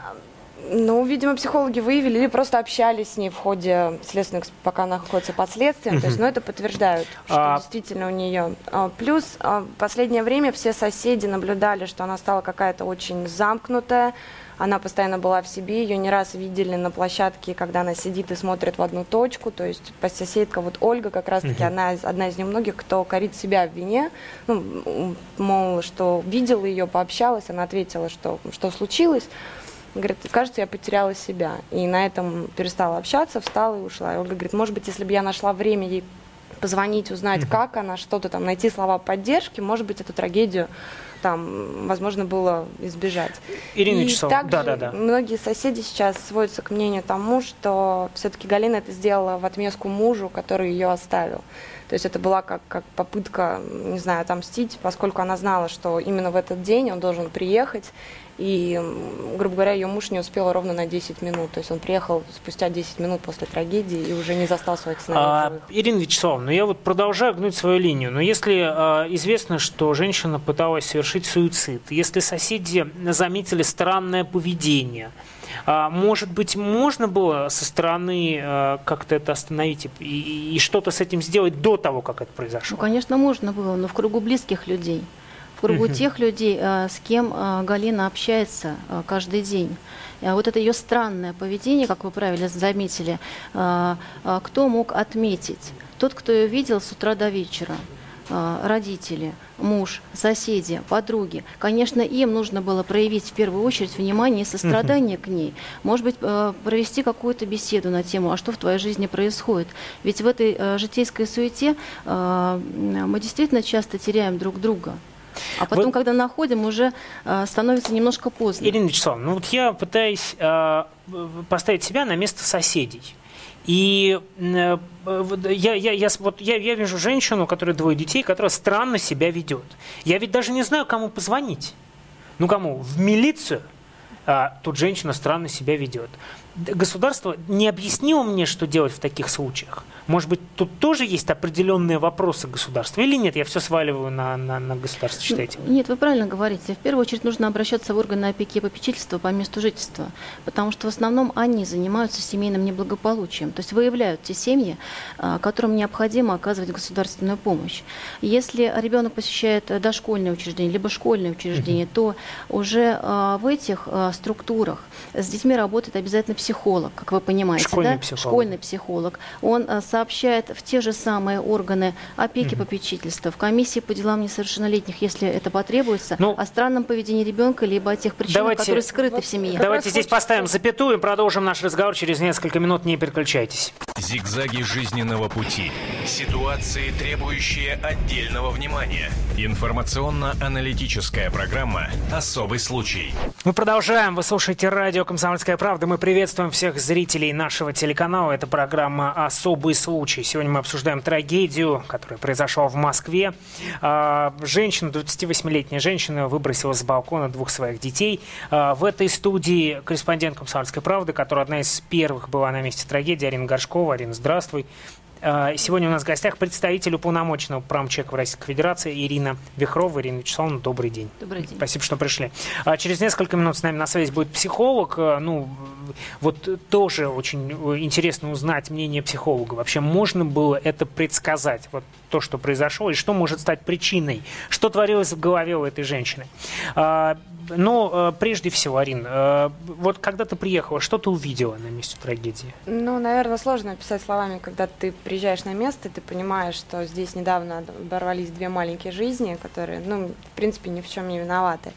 Ну, 0.75 1.05
видимо, 1.05 1.37
психологи 1.37 1.81
выявили 1.81 2.19
или 2.19 2.27
просто 2.29 2.59
общались 2.59 3.13
с 3.13 3.17
ней 3.19 3.29
в 3.29 3.37
ходе 3.37 4.01
следственных, 4.03 4.47
пока 4.63 4.85
она 4.85 4.97
находится 4.97 5.35
под 5.35 5.51
следствием. 5.51 6.01
То 6.01 6.07
есть, 6.07 6.19
ну, 6.19 6.25
это 6.25 6.41
подтверждают, 6.41 7.07
что 7.27 7.55
а... 7.55 7.59
действительно 7.59 8.07
у 8.07 8.11
нее. 8.11 8.55
А, 8.67 8.89
плюс 8.97 9.37
а, 9.41 9.61
в 9.61 9.67
последнее 9.79 10.23
время 10.23 10.51
все 10.51 10.73
соседи 10.73 11.27
наблюдали, 11.27 11.85
что 11.85 12.05
она 12.05 12.17
стала 12.17 12.41
какая-то 12.41 12.87
очень 12.87 13.29
замкнутая. 13.29 14.15
Она 14.57 14.79
постоянно 14.79 15.19
была 15.19 15.43
в 15.43 15.49
себе, 15.49 15.83
ее 15.83 15.97
не 15.97 16.09
раз 16.09 16.35
видели 16.35 16.77
на 16.77 16.91
площадке, 16.91 17.53
когда 17.53 17.81
она 17.81 17.95
сидит 17.95 18.31
и 18.31 18.37
смотрит 18.37 18.79
в 18.79 18.83
одну 18.83 19.05
точку. 19.05 19.51
То 19.51 19.67
есть 19.67 19.93
соседка, 20.15 20.61
вот 20.61 20.77
Ольга 20.81 21.11
как 21.11 21.29
раз-таки, 21.29 21.65
она 21.65 21.97
одна 22.03 22.29
из 22.29 22.39
немногих, 22.39 22.77
кто 22.77 23.05
корит 23.05 23.35
себя 23.35 23.67
в 23.67 23.73
вине. 23.73 24.11
Ну, 24.47 25.17
мол, 25.37 25.83
что 25.83 26.23
видела 26.25 26.65
ее, 26.65 26.87
пообщалась, 26.87 27.51
она 27.51 27.65
ответила, 27.65 28.09
что, 28.09 28.39
что 28.53 28.71
случилось. 28.71 29.29
Говорит, 29.94 30.18
кажется, 30.31 30.61
я 30.62 30.66
потеряла 30.66 31.14
себя. 31.14 31.57
И 31.70 31.87
на 31.87 32.07
этом 32.07 32.48
перестала 32.57 32.96
общаться, 32.98 33.40
встала 33.40 33.76
и 33.76 33.83
ушла. 33.83 34.14
И 34.14 34.16
Ольга 34.16 34.35
говорит, 34.35 34.52
может 34.52 34.74
быть, 34.74 34.87
если 34.87 35.05
бы 35.05 35.12
я 35.12 35.22
нашла 35.22 35.52
время 35.52 35.87
ей 35.87 36.05
позвонить, 36.61 37.11
узнать, 37.11 37.46
как 37.48 37.76
она, 37.76 37.96
что-то 37.96 38.28
там, 38.28 38.44
найти 38.44 38.70
слова 38.70 38.98
поддержки, 38.98 39.61
может 39.61 39.85
быть, 39.85 40.00
эту 40.00 40.12
трагедию 40.12 40.68
там 41.23 41.87
возможно 41.87 42.25
было 42.25 42.67
избежать. 42.81 43.41
Ирина 43.75 44.01
и 44.01 44.05
Вячеславовна, 44.05 44.51
также 44.51 44.65
да, 44.65 44.77
да, 44.77 44.91
да. 44.91 44.99
многие 44.99 45.37
соседи 45.37 45.81
сейчас 45.81 46.17
сводятся 46.19 46.63
к 46.63 46.71
мнению 46.71 47.03
тому, 47.03 47.41
что 47.41 48.11
все-таки 48.15 48.47
Галина 48.49 48.77
это 48.77 48.93
сделала 48.93 49.39
в 49.39 49.47
отместку 49.47 49.89
мужу, 49.89 50.29
который 50.29 50.73
ее 50.73 50.91
оставил. 50.91 51.43
То 51.89 51.95
есть 51.95 52.07
это 52.07 52.19
была 52.19 52.41
как, 52.41 52.63
как 52.69 52.85
попытка, 52.97 53.61
не 53.71 53.99
знаю, 53.99 54.23
отомстить, 54.23 54.79
поскольку 54.81 55.21
она 55.21 55.37
знала, 55.37 55.69
что 55.69 55.99
именно 55.99 56.31
в 56.31 56.37
этот 56.37 56.63
день 56.63 56.91
он 56.91 57.01
должен 57.01 57.29
приехать, 57.29 57.93
и, 58.39 58.81
грубо 59.37 59.57
говоря, 59.57 59.73
ее 59.73 59.87
муж 59.87 60.11
не 60.11 60.19
успел 60.19 60.53
ровно 60.53 60.73
на 60.73 60.87
10 60.87 61.21
минут. 61.21 61.51
То 61.51 61.61
есть 61.61 61.71
он 61.71 61.81
приехал 61.81 62.23
спустя 62.35 62.71
10 62.71 62.99
минут 62.99 63.21
после 63.21 63.47
трагедии 63.47 63.99
и 63.99 64.15
уже 64.15 64.35
не 64.35 64.47
застал 64.47 64.79
своих 64.79 65.01
сыновей. 65.01 65.23
А, 65.23 65.53
Ирина 65.69 65.99
Вячеславовна, 65.99 66.01
Вячеслав, 66.01 66.41
но 66.47 66.51
я 66.51 66.65
вот 66.65 66.79
продолжаю 66.79 67.35
гнуть 67.35 67.55
свою 67.55 67.79
линию. 67.79 68.11
Но 68.11 68.23
если 68.23 68.55
э, 68.55 69.15
известно, 69.15 69.59
что 69.59 69.93
женщина 69.93 70.41
пыталась 70.41 70.87
совершить 70.87 71.12
суицид, 71.20 71.83
если 71.90 72.20
соседи 72.20 72.87
заметили 73.09 73.62
странное 73.62 74.25
поведение, 74.25 75.11
э, 75.66 75.88
может 75.90 76.31
быть, 76.31 76.57
можно 76.57 77.09
было 77.09 77.48
со 77.48 77.64
стороны 77.64 78.38
э, 78.42 78.79
как-то 78.85 79.14
это 79.14 79.33
остановить 79.33 79.88
и, 79.98 80.55
и 80.55 80.59
что-то 80.59 80.90
с 80.90 81.01
этим 81.01 81.22
сделать 81.22 81.61
до 81.61 81.77
того, 81.77 82.03
как 82.03 82.22
это 82.22 82.33
произошло? 82.33 82.77
Ну, 82.77 82.81
конечно, 82.81 83.16
можно 83.16 83.53
было, 83.53 83.77
но 83.77 83.88
в 83.88 83.92
кругу 83.92 84.20
близких 84.20 84.66
людей 84.66 85.03
в 85.57 85.64
кругу 85.64 85.87
тех 85.87 86.18
людей, 86.18 86.59
э, 86.61 86.88
с 86.88 86.98
кем 86.98 87.33
Галина 87.64 88.09
общается 88.09 88.75
каждый 89.07 89.42
день. 89.42 89.77
Вот 90.20 90.48
это 90.48 90.59
ее 90.59 90.72
странное 90.72 91.35
поведение, 91.35 91.87
как 91.87 92.03
вы 92.03 92.11
правильно 92.11 92.48
заметили, 92.48 93.18
кто 93.53 94.68
мог 94.68 94.92
отметить? 94.92 95.72
Тот, 95.98 96.14
кто 96.14 96.33
ее 96.33 96.48
видел 96.48 96.81
с 96.81 96.90
утра 96.90 97.14
до 97.14 97.29
вечера 97.29 97.77
родители, 98.62 99.35
муж, 99.59 100.01
соседи, 100.14 100.81
подруги. 100.88 101.45
Конечно, 101.59 102.01
им 102.01 102.33
нужно 102.33 102.62
было 102.62 102.83
проявить 102.83 103.25
в 103.25 103.33
первую 103.33 103.64
очередь 103.64 103.99
внимание 103.99 104.42
и 104.42 104.45
сострадание 104.45 105.18
к 105.18 105.27
ней. 105.27 105.55
Может 105.83 106.05
быть, 106.05 106.16
провести 106.16 107.03
какую-то 107.03 107.47
беседу 107.47 107.90
на 107.90 108.03
тему, 108.03 108.33
а 108.33 108.37
что 108.37 108.53
в 108.53 108.57
твоей 108.57 108.79
жизни 108.79 109.07
происходит. 109.07 109.68
Ведь 110.05 110.21
в 110.21 110.27
этой 110.27 110.79
житейской 110.79 111.27
суете 111.27 111.77
мы 112.05 113.21
действительно 113.21 113.62
часто 113.62 113.99
теряем 113.99 114.38
друг 114.38 114.61
друга. 114.61 114.95
А 115.59 115.66
потом, 115.66 115.87
вот... 115.87 115.95
когда 115.95 116.12
находим, 116.12 116.66
уже 116.66 116.92
э, 117.25 117.47
становится 117.47 117.95
немножко 117.95 118.29
поздно. 118.31 118.66
Ирина 118.66 118.87
Вячеславовна, 118.87 119.27
ну 119.27 119.35
вот 119.35 119.47
я 119.47 119.73
пытаюсь 119.73 120.37
э, 120.38 120.85
поставить 121.49 121.83
себя 121.83 122.05
на 122.05 122.16
место 122.16 122.45
соседей. 122.45 123.14
И 123.66 124.20
э, 124.38 124.79
я, 125.07 125.75
я, 125.75 125.92
я, 125.92 126.09
вот 126.18 126.40
я, 126.40 126.57
я 126.57 126.75
вижу 126.75 126.98
женщину, 126.98 127.44
у 127.44 127.46
которой 127.46 127.75
двое 127.75 127.96
детей, 127.96 128.22
которая 128.22 128.51
странно 128.51 128.98
себя 128.98 129.31
ведет. 129.31 129.64
Я 130.05 130.18
ведь 130.18 130.31
даже 130.31 130.53
не 130.53 130.62
знаю, 130.62 130.87
кому 130.87 131.09
позвонить. 131.09 131.75
Ну 132.38 132.48
кому? 132.48 132.79
В 132.79 132.98
милицию? 132.98 133.62
А, 134.27 134.59
тут 134.62 134.77
женщина 134.77 135.12
странно 135.12 135.48
себя 135.48 135.77
ведет 135.77 136.11
государство 136.57 137.37
не 137.48 137.68
объяснило 137.68 138.22
мне, 138.22 138.46
что 138.46 138.66
делать 138.66 138.92
в 138.92 138.98
таких 138.98 139.29
случаях. 139.29 139.85
Может 140.07 140.29
быть, 140.29 140.41
тут 140.57 140.79
тоже 140.79 141.05
есть 141.05 141.31
определенные 141.31 141.99
вопросы 141.99 142.49
государства 142.49 143.01
или 143.01 143.17
нет? 143.17 143.37
Я 143.37 143.45
все 143.45 143.61
сваливаю 143.61 144.11
на, 144.11 144.37
на, 144.37 144.59
на 144.59 144.77
государство, 144.77 145.23
считаете? 145.23 145.59
Нет, 145.67 145.88
вы 145.88 145.97
правильно 145.97 146.27
говорите. 146.27 146.75
В 146.75 146.79
первую 146.79 147.03
очередь 147.03 147.25
нужно 147.25 147.47
обращаться 147.47 147.95
в 147.95 147.99
органы 147.99 148.27
опеки 148.27 148.59
и 148.59 148.61
попечительства 148.61 149.19
по 149.19 149.29
месту 149.29 149.61
жительства, 149.61 150.07
потому 150.45 150.73
что 150.73 150.87
в 150.87 150.91
основном 150.91 151.33
они 151.35 151.65
занимаются 151.65 152.21
семейным 152.21 152.65
неблагополучием, 152.65 153.53
то 153.53 153.61
есть 153.61 153.73
выявляют 153.73 154.23
те 154.23 154.35
семьи, 154.35 154.77
а, 155.19 155.38
которым 155.38 155.77
необходимо 155.77 156.35
оказывать 156.35 156.71
государственную 156.71 157.37
помощь. 157.37 157.83
Если 158.21 158.73
ребенок 158.77 159.12
посещает 159.12 159.67
дошкольное 159.81 160.33
учреждение, 160.33 160.73
либо 160.73 160.88
школьное 160.88 161.33
учреждение, 161.33 161.87
то 161.87 162.17
уже 162.49 162.99
а, 163.03 163.38
в 163.38 163.47
этих 163.47 163.83
а, 163.87 164.12
структурах 164.12 164.83
с 165.15 165.29
детьми 165.29 165.57
работает 165.57 165.97
обязательно 165.97 166.35
психолог, 166.35 166.93
как 166.95 167.12
вы 167.12 167.21
понимаете, 167.21 167.65
школьный 167.65 167.95
да? 167.95 167.99
психолог. 167.99 168.21
Школьный 168.21 168.59
психолог. 168.59 169.19
Он 169.41 169.67
а, 169.69 169.81
сообщает 169.92 170.48
в 170.57 170.62
те 170.62 170.81
же 170.81 170.94
самые 170.94 171.38
органы 171.38 171.94
опеки, 172.16 172.55
угу. 172.55 172.64
попечительства, 172.64 173.31
в 173.31 173.37
комиссии 173.37 173.81
по 173.81 173.92
делам 173.92 174.22
несовершеннолетних, 174.22 175.02
если 175.02 175.28
это 175.28 175.50
потребуется, 175.50 176.16
ну, 176.18 176.35
о 176.37 176.46
странном 176.46 176.85
поведении 176.85 177.24
ребенка, 177.24 177.66
либо 177.66 177.90
о 177.90 177.96
тех 177.96 178.14
причинах, 178.14 178.38
давайте, 178.38 178.62
которые 178.62 178.83
скрыты 178.83 179.20
в 179.20 179.26
семье. 179.26 179.59
Давайте 179.59 179.90
здесь 179.90 180.07
поставим 180.07 180.46
запятую 180.46 180.96
и 180.96 181.00
продолжим 181.00 181.44
наш 181.44 181.62
разговор 181.62 181.94
через 181.94 182.20
несколько 182.20 182.59
минут. 182.59 182.87
Не 182.87 182.96
переключайтесь. 182.96 183.74
Зигзаги 183.98 184.62
жизненного 184.62 185.28
пути. 185.28 185.70
Ситуации, 186.07 186.90
требующие 186.98 187.74
отдельного 187.74 188.50
внимания. 188.50 189.11
Информационно-аналитическая 189.37 191.31
программа 191.31 191.90
«Особый 192.11 192.59
случай». 192.59 193.14
Мы 193.44 193.52
продолжаем. 193.52 194.14
Вы 194.14 194.22
слушаете 194.22 194.70
радио 194.70 195.05
«Комсомольская 195.05 195.57
правда». 195.59 195.87
Мы 195.87 195.98
приветствуем 195.98 196.50
всех 196.50 196.81
зрителей 196.81 197.33
нашего 197.33 197.72
телеканала. 197.72 198.33
Это 198.33 198.46
программа 198.46 199.12
«Особый 199.26 199.74
случай». 199.83 200.23
Сегодня 200.23 200.51
мы 200.53 200.61
обсуждаем 200.61 201.03
трагедию, 201.03 201.85
которая 201.87 202.18
произошла 202.18 202.68
в 202.68 202.75
Москве. 202.75 203.35
А, 203.81 204.35
женщина, 204.42 204.88
28-летняя 204.88 205.81
женщина, 205.81 206.29
выбросила 206.29 206.73
с 206.73 206.83
балкона 206.83 207.29
двух 207.29 207.51
своих 207.51 207.81
детей. 207.81 208.21
А, 208.51 208.75
в 208.75 208.85
этой 208.85 209.09
студии 209.09 209.83
корреспондент 209.85 210.38
«Комсомольской 210.38 210.83
правды», 210.83 211.12
которая 211.12 211.45
одна 211.45 211.61
из 211.61 211.81
первых 211.81 212.29
была 212.29 212.51
на 212.53 212.62
месте 212.62 212.87
трагедии, 212.88 213.27
Арина 213.27 213.47
Горшкова. 213.47 213.95
Арина, 213.95 214.14
здравствуй. 214.14 214.66
А, 215.25 215.57
сегодня 215.57 215.89
у 215.89 215.93
нас 215.93 216.03
в 216.03 216.07
гостях 216.07 216.37
представитель 216.37 216.97
уполномоченного 216.97 217.61
промчека 217.61 218.11
в 218.11 218.17
Российской 218.17 218.47
Федерации 218.47 219.07
Ирина 219.07 219.37
Вихрова. 219.57 220.01
Ирина 220.01 220.19
Вячеславовна, 220.19 220.59
добрый 220.59 220.91
день. 220.91 221.09
Добрый 221.21 221.43
день. 221.43 221.57
Спасибо, 221.57 221.85
что 221.85 221.97
пришли. 221.97 222.33
А, 222.65 222.77
через 222.77 223.01
несколько 223.01 223.37
минут 223.37 223.57
с 223.57 223.63
нами 223.63 223.77
на 223.77 223.87
связи 223.87 224.11
будет 224.11 224.31
психолог. 224.31 224.95
А, 224.99 225.21
ну, 225.21 225.49
вот 226.21 226.49
тоже 226.71 227.07
очень 227.07 227.53
интересно 227.81 228.33
узнать 228.33 228.71
мнение 228.71 229.01
психолога. 229.01 229.55
Вообще 229.55 229.79
можно 229.79 230.25
было 230.25 230.57
это 230.57 230.87
предсказать? 230.87 231.69
Вот 231.71 231.85
то, 232.11 232.21
что 232.21 232.37
произошло, 232.37 232.91
и 232.91 232.95
что 232.95 233.15
может 233.15 233.39
стать 233.39 233.61
причиной? 233.61 234.23
Что 234.49 234.71
творилось 234.71 235.13
в 235.13 235.21
голове 235.21 235.57
у 235.57 235.65
этой 235.65 235.85
женщины? 235.85 236.27
Но 237.57 237.91
э, 237.93 238.12
прежде 238.19 238.51
всего, 238.51 238.79
Арин, 238.79 239.05
э, 239.07 239.51
вот 239.67 239.99
когда 239.99 240.25
ты 240.25 240.37
приехала, 240.37 240.81
что 240.81 240.99
ты 240.99 241.11
увидела 241.11 241.57
на 241.57 241.69
месте 241.69 241.97
трагедии? 242.01 242.55
Ну, 242.67 242.99
наверное, 242.99 243.38
сложно 243.38 243.73
описать 243.73 244.03
словами, 244.03 244.38
когда 244.38 244.67
ты 244.67 244.93
приезжаешь 244.93 245.45
на 245.45 245.55
место, 245.55 245.88
ты 245.88 246.01
понимаешь, 246.01 246.55
что 246.55 246.85
здесь 246.85 247.15
недавно 247.15 247.59
оборвались 247.59 248.31
две 248.31 248.49
маленькие 248.49 248.93
жизни, 248.93 249.37
которые, 249.41 249.81
ну, 249.81 250.09
в 250.09 250.37
принципе, 250.37 250.71
ни 250.71 250.81
в 250.81 250.88
чем 250.88 251.09
не 251.09 251.19
виноваты. 251.19 251.73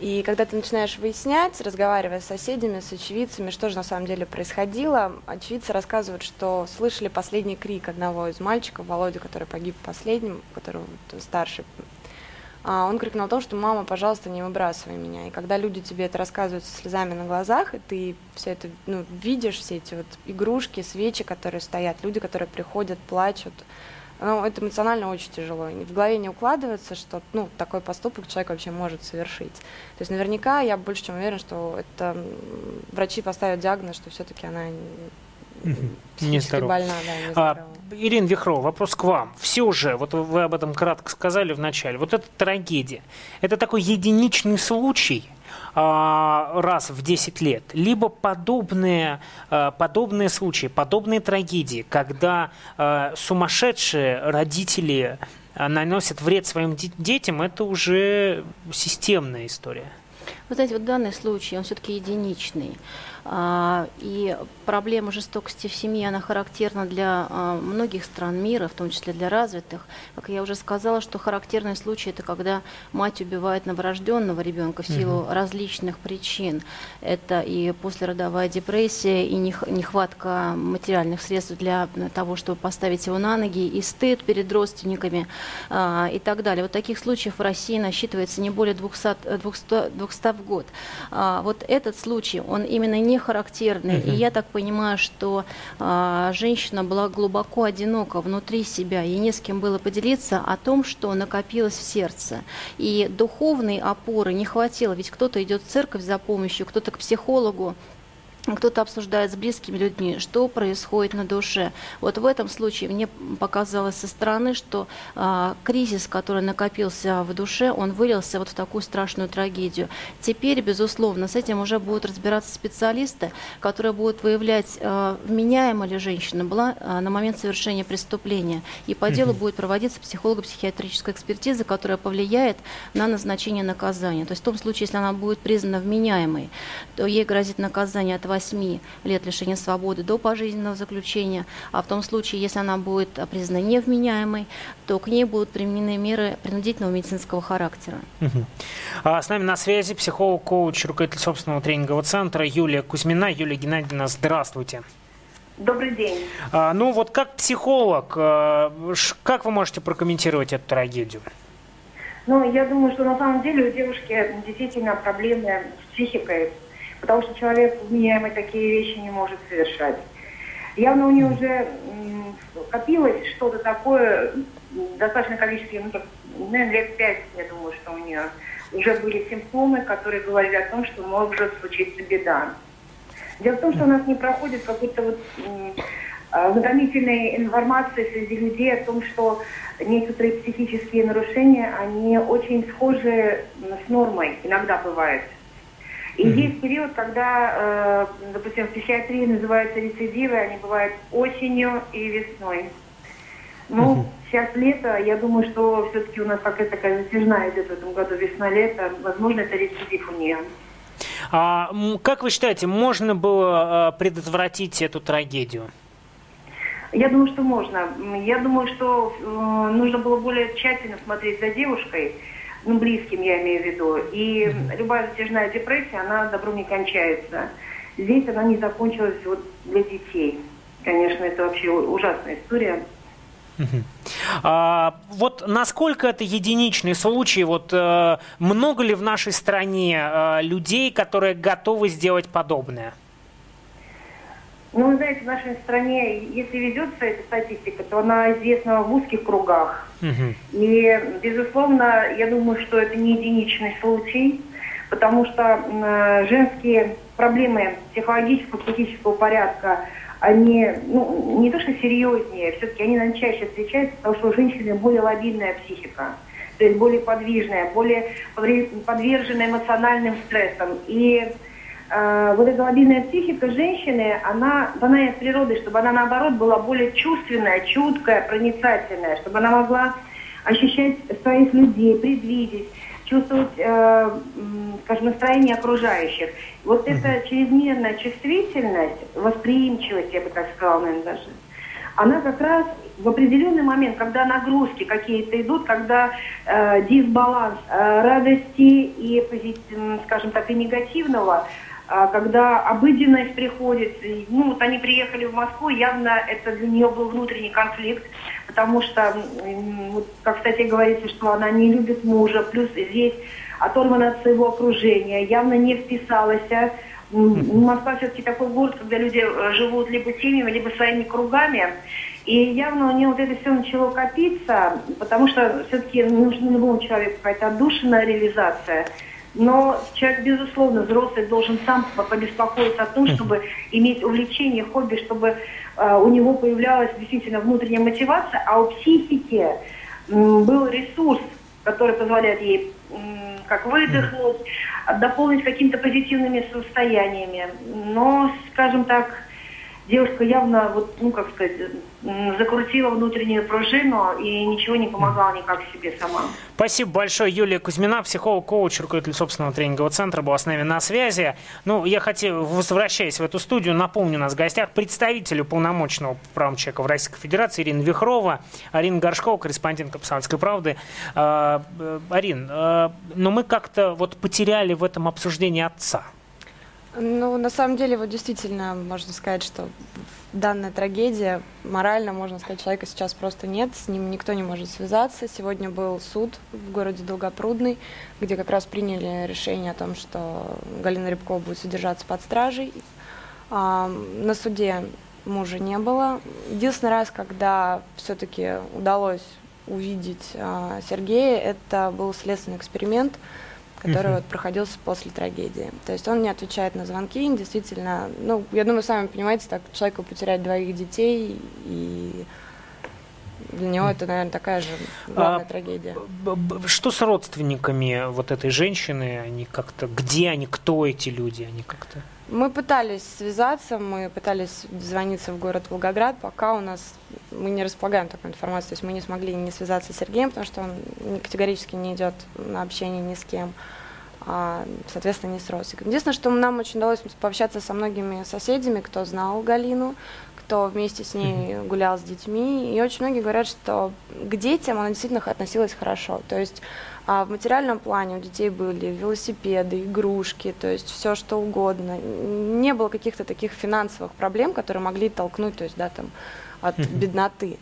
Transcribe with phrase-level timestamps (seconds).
[0.00, 4.26] И когда ты начинаешь выяснять, разговаривая с соседями, с очевидцами, что же на самом деле
[4.26, 10.82] происходило, очевидцы рассказывают, что слышали последний крик одного из мальчиков, Володя, который погиб последним, который
[11.20, 11.64] старший
[12.64, 15.28] он крикнул о том, что «мама, пожалуйста, не выбрасывай меня».
[15.28, 19.04] И когда люди тебе это рассказывают со слезами на глазах, и ты все это ну,
[19.10, 23.52] видишь, все эти вот игрушки, свечи, которые стоят, люди, которые приходят, плачут,
[24.20, 25.66] ну, это эмоционально очень тяжело.
[25.66, 29.52] В голове не укладывается, что ну, такой поступок человек вообще может совершить.
[29.52, 32.16] То есть наверняка я больше чем уверен, что это
[32.92, 34.68] врачи поставят диагноз, что все-таки она
[36.20, 39.34] не больна, да, не а, Ирина Вихрова, вопрос к вам.
[39.38, 43.02] Все уже, вот вы об этом кратко сказали в начале, вот эта трагедия,
[43.40, 45.24] это такой единичный случай,
[45.74, 54.20] а, раз в 10 лет, либо подобные, а, подобные случаи, подобные трагедии, когда а, сумасшедшие
[54.30, 55.18] родители
[55.56, 59.86] наносят вред своим детям, это уже системная история.
[60.48, 62.76] Вы знаете, вот данный случай, он все-таки единичный.
[63.26, 68.90] А, и проблема жестокости в семье, она характерна для а, многих стран мира, в том
[68.90, 69.86] числе для развитых.
[70.14, 72.60] Как я уже сказала, что характерный случай– это когда
[72.92, 75.32] мать убивает новорожденного ребенка в силу угу.
[75.32, 76.62] различных причин.
[77.00, 83.66] Это и послеродовая депрессия, и нехватка материальных средств для того, чтобы поставить его на ноги,
[83.66, 85.26] и стыд перед родственниками
[85.70, 86.64] а, и так далее.
[86.64, 90.66] Вот таких случаев в России насчитывается не более 200, 200, 200 в год.
[91.10, 94.02] Вот этот случай, он именно не не характерны.
[94.04, 95.44] И я так понимаю, что
[95.78, 100.84] а, женщина была глубоко одинока внутри себя, ей не с кем было поделиться о том,
[100.84, 102.42] что накопилось в сердце.
[102.78, 107.74] И духовной опоры не хватило, ведь кто-то идет в церковь за помощью, кто-то к психологу,
[108.46, 111.72] кто-то обсуждает с близкими людьми, что происходит на душе.
[112.00, 117.72] Вот в этом случае мне показалось со стороны, что а, кризис, который накопился в душе,
[117.72, 119.88] он вылился вот в такую страшную трагедию.
[120.20, 126.44] Теперь, безусловно, с этим уже будут разбираться специалисты, которые будут выявлять, а, вменяема ли женщина
[126.44, 128.62] была а, на момент совершения преступления.
[128.86, 132.58] И по делу будет проводиться психолого-психиатрическая экспертиза, которая повлияет
[132.92, 134.26] на назначение наказания.
[134.26, 136.50] То есть в том случае, если она будет признана вменяемой,
[136.96, 142.02] то ей грозит наказание от 8 лет лишения свободы до пожизненного заключения, а в том
[142.02, 144.46] случае, если она будет признана невменяемой,
[144.86, 147.98] то к ней будут применены меры принудительного медицинского характера.
[148.20, 148.44] Угу.
[149.04, 153.30] А с нами на связи психолог, коуч, руководитель собственного тренингового центра Юлия Кузьмина.
[153.30, 154.82] Юлия Геннадьевна, здравствуйте.
[155.56, 156.18] Добрый день.
[156.50, 158.72] А, ну вот как психолог, а,
[159.22, 161.22] как вы можете прокомментировать эту трагедию?
[162.26, 166.52] Ну, я думаю, что на самом деле у девушки действительно проблемы с психикой,
[167.04, 169.96] потому что человек вменяемый такие вещи не может совершать.
[170.74, 171.68] Явно у нее уже
[172.70, 174.32] копилось что-то такое,
[174.96, 176.02] достаточно количество, ну, так,
[176.38, 178.22] наверное, лет пять, я думаю, что у нее
[178.72, 182.54] уже были симптомы, которые говорили о том, что может случиться беда.
[183.40, 185.18] Дело в том, что у нас не проходит какой-то вот
[186.30, 189.42] знакомительной информации среди людей о том, что
[189.78, 193.44] некоторые психические нарушения, они очень схожи
[193.86, 195.22] с нормой, иногда бывает.
[196.16, 196.34] И mm-hmm.
[196.34, 202.66] есть период, когда, э, допустим, в психиатрии называются рецидивы, они бывают осенью и весной.
[203.68, 204.04] Ну, mm-hmm.
[204.30, 208.14] сейчас лето, я думаю, что все-таки у нас какая-то такая затяжная идет в этом году
[208.14, 208.92] весна-лето.
[209.02, 210.38] Возможно, это рецидив у нее.
[211.32, 211.70] А,
[212.02, 215.64] как вы считаете, можно было э, предотвратить эту трагедию?
[216.92, 217.88] Я думаю, что можно.
[218.24, 222.14] Я думаю, что э, нужно было более тщательно смотреть за девушкой
[222.64, 223.96] ну, близким я имею в виду.
[224.12, 227.48] И любая затяжная депрессия, она добром не кончается.
[227.96, 230.40] Здесь она не закончилась вот для детей.
[230.84, 232.82] Конечно, это вообще ужасная история.
[234.42, 237.44] А, вот насколько это единичный случай?
[237.44, 242.94] Вот э, много ли в нашей стране э, людей, которые готовы сделать подобное?
[244.72, 249.22] Ну, вы знаете, в нашей стране, если ведется эта статистика, то она известна в узких
[249.22, 249.88] кругах.
[250.04, 250.62] Угу.
[250.62, 254.40] И, безусловно, я думаю, что это не единичный случай,
[254.90, 259.86] потому что э, женские проблемы психологического, психического порядка,
[260.20, 264.74] они ну, не то что серьезнее, все-таки они нам чаще встречаются, потому что у женщины
[264.74, 266.16] более лобильная психика,
[266.58, 268.10] то есть более подвижная, более
[268.86, 270.78] подвержена эмоциональным стрессам.
[270.86, 271.28] И
[271.90, 276.92] э, вот эта лобильная психика женщины, она дана из природы, чтобы она наоборот была более
[276.92, 279.94] чувственная, чуткая, проницательная, чтобы она могла
[280.44, 282.68] ощущать своих людей, предвидеть,
[283.04, 284.10] чувствовать, э,
[284.84, 286.30] скажем, настроение окружающих.
[286.64, 286.98] Вот mm-hmm.
[286.98, 291.28] эта чрезмерная чувствительность, восприимчивость, я бы так сказала, наверное, даже,
[291.96, 292.66] она как раз
[292.98, 296.10] в определенный момент, когда нагрузки какие-то идут, когда
[296.46, 299.22] э, дисбаланс э, радости и,
[300.06, 301.46] скажем так, и негативного,
[301.86, 307.50] когда обыденность приходит, ну вот они приехали в Москву, явно это для нее был внутренний
[307.50, 308.06] конфликт,
[308.46, 309.14] потому что,
[310.22, 313.14] как, кстати, говорится, что она не любит мужа, плюс здесь
[313.58, 316.40] оторвана от своего окружения, явно не вписалась.
[316.50, 316.70] А,
[317.12, 321.66] Москва все-таки такой город, когда люди э, живут либо семьями, либо своими кругами.
[322.24, 327.18] И явно у нее вот это все начало копиться, потому что все-таки нужна любому человеку
[327.22, 328.86] какая-то отдушенная реализация–
[329.34, 333.42] но человек, безусловно, взрослый должен сам побеспокоиться о том, чтобы
[333.72, 335.36] иметь увлечение, хобби, чтобы
[335.76, 339.54] э, у него появлялась действительно внутренняя мотивация, а у психики э,
[340.08, 341.20] был ресурс,
[341.64, 342.94] который позволяет ей э,
[343.46, 344.36] как выдохнуть,
[345.00, 347.48] дополнить какими-то позитивными состояниями.
[347.92, 349.24] Но, скажем так,
[349.88, 351.52] девушка явно, вот, ну, как сказать,
[352.38, 356.22] закрутила внутреннюю пружину и ничего не помогала никак себе сама.
[356.56, 361.36] Спасибо большое, Юлия Кузьмина, психолог, коуч, руководитель собственного тренингового центра, была с нами на связи.
[361.64, 366.28] Ну, я хотел, возвращаясь в эту студию, напомню, у нас в гостях представитель уполномоченного по
[366.34, 368.40] правам человека в Российской Федерации Ирина Вихрова,
[368.72, 370.76] Арина Горшкова, корреспондент «Комсомольской правды».
[371.14, 376.04] А, э, Арин, э, но мы как-то вот потеряли в этом обсуждении отца.
[376.96, 379.68] Ну, на самом деле, вот действительно, можно сказать, что
[380.32, 385.26] данная трагедия, морально, можно сказать, человека сейчас просто нет, с ним никто не может связаться.
[385.28, 387.78] Сегодня был суд в городе Долгопрудный,
[388.20, 392.72] где как раз приняли решение о том, что Галина Рябкова будет содержаться под стражей.
[393.50, 394.84] А, на суде
[395.24, 396.20] мужа не было.
[396.50, 399.24] Единственный раз, когда все-таки удалось
[399.66, 403.14] увидеть а, Сергея, это был следственный эксперимент,
[403.84, 404.14] который Мгм.
[404.16, 405.70] вот проходился после трагедии.
[405.84, 410.02] То есть он не отвечает на звонки, действительно, ну, я думаю, сами понимаете, так человеку
[410.02, 412.24] потерять двоих детей, и
[413.52, 414.68] для него это, наверное, такая же
[415.06, 415.94] главная А, трагедия.
[416.66, 419.20] Что с родственниками вот этой женщины?
[419.20, 419.86] Они как-то...
[419.86, 420.46] Где они?
[420.46, 421.42] Кто эти люди?
[421.44, 422.00] Они как-то...
[422.28, 426.94] Мы пытались связаться, мы пытались звониться в город Волгоград, пока у нас
[427.30, 430.46] мы не располагаем такой информацией, то есть мы не смогли не связаться с Сергеем, потому
[430.46, 433.52] что он категорически не идет на общение ни с кем,
[434.22, 435.88] а, соответственно, не с родственниками.
[435.88, 439.94] Единственное, что нам очень удалось пообщаться со многими соседями, кто знал Галину,
[440.46, 444.88] кто вместе с ней гулял с детьми, и очень многие говорят, что к детям она
[444.88, 446.62] действительно относилась хорошо, то есть
[447.06, 451.98] а в материальном плане у детей были велосипеды, игрушки, то есть все что угодно.
[451.98, 456.10] Не было каких-то таких финансовых проблем, которые могли толкнуть, то есть, да, там,
[456.62, 457.58] от бедноты.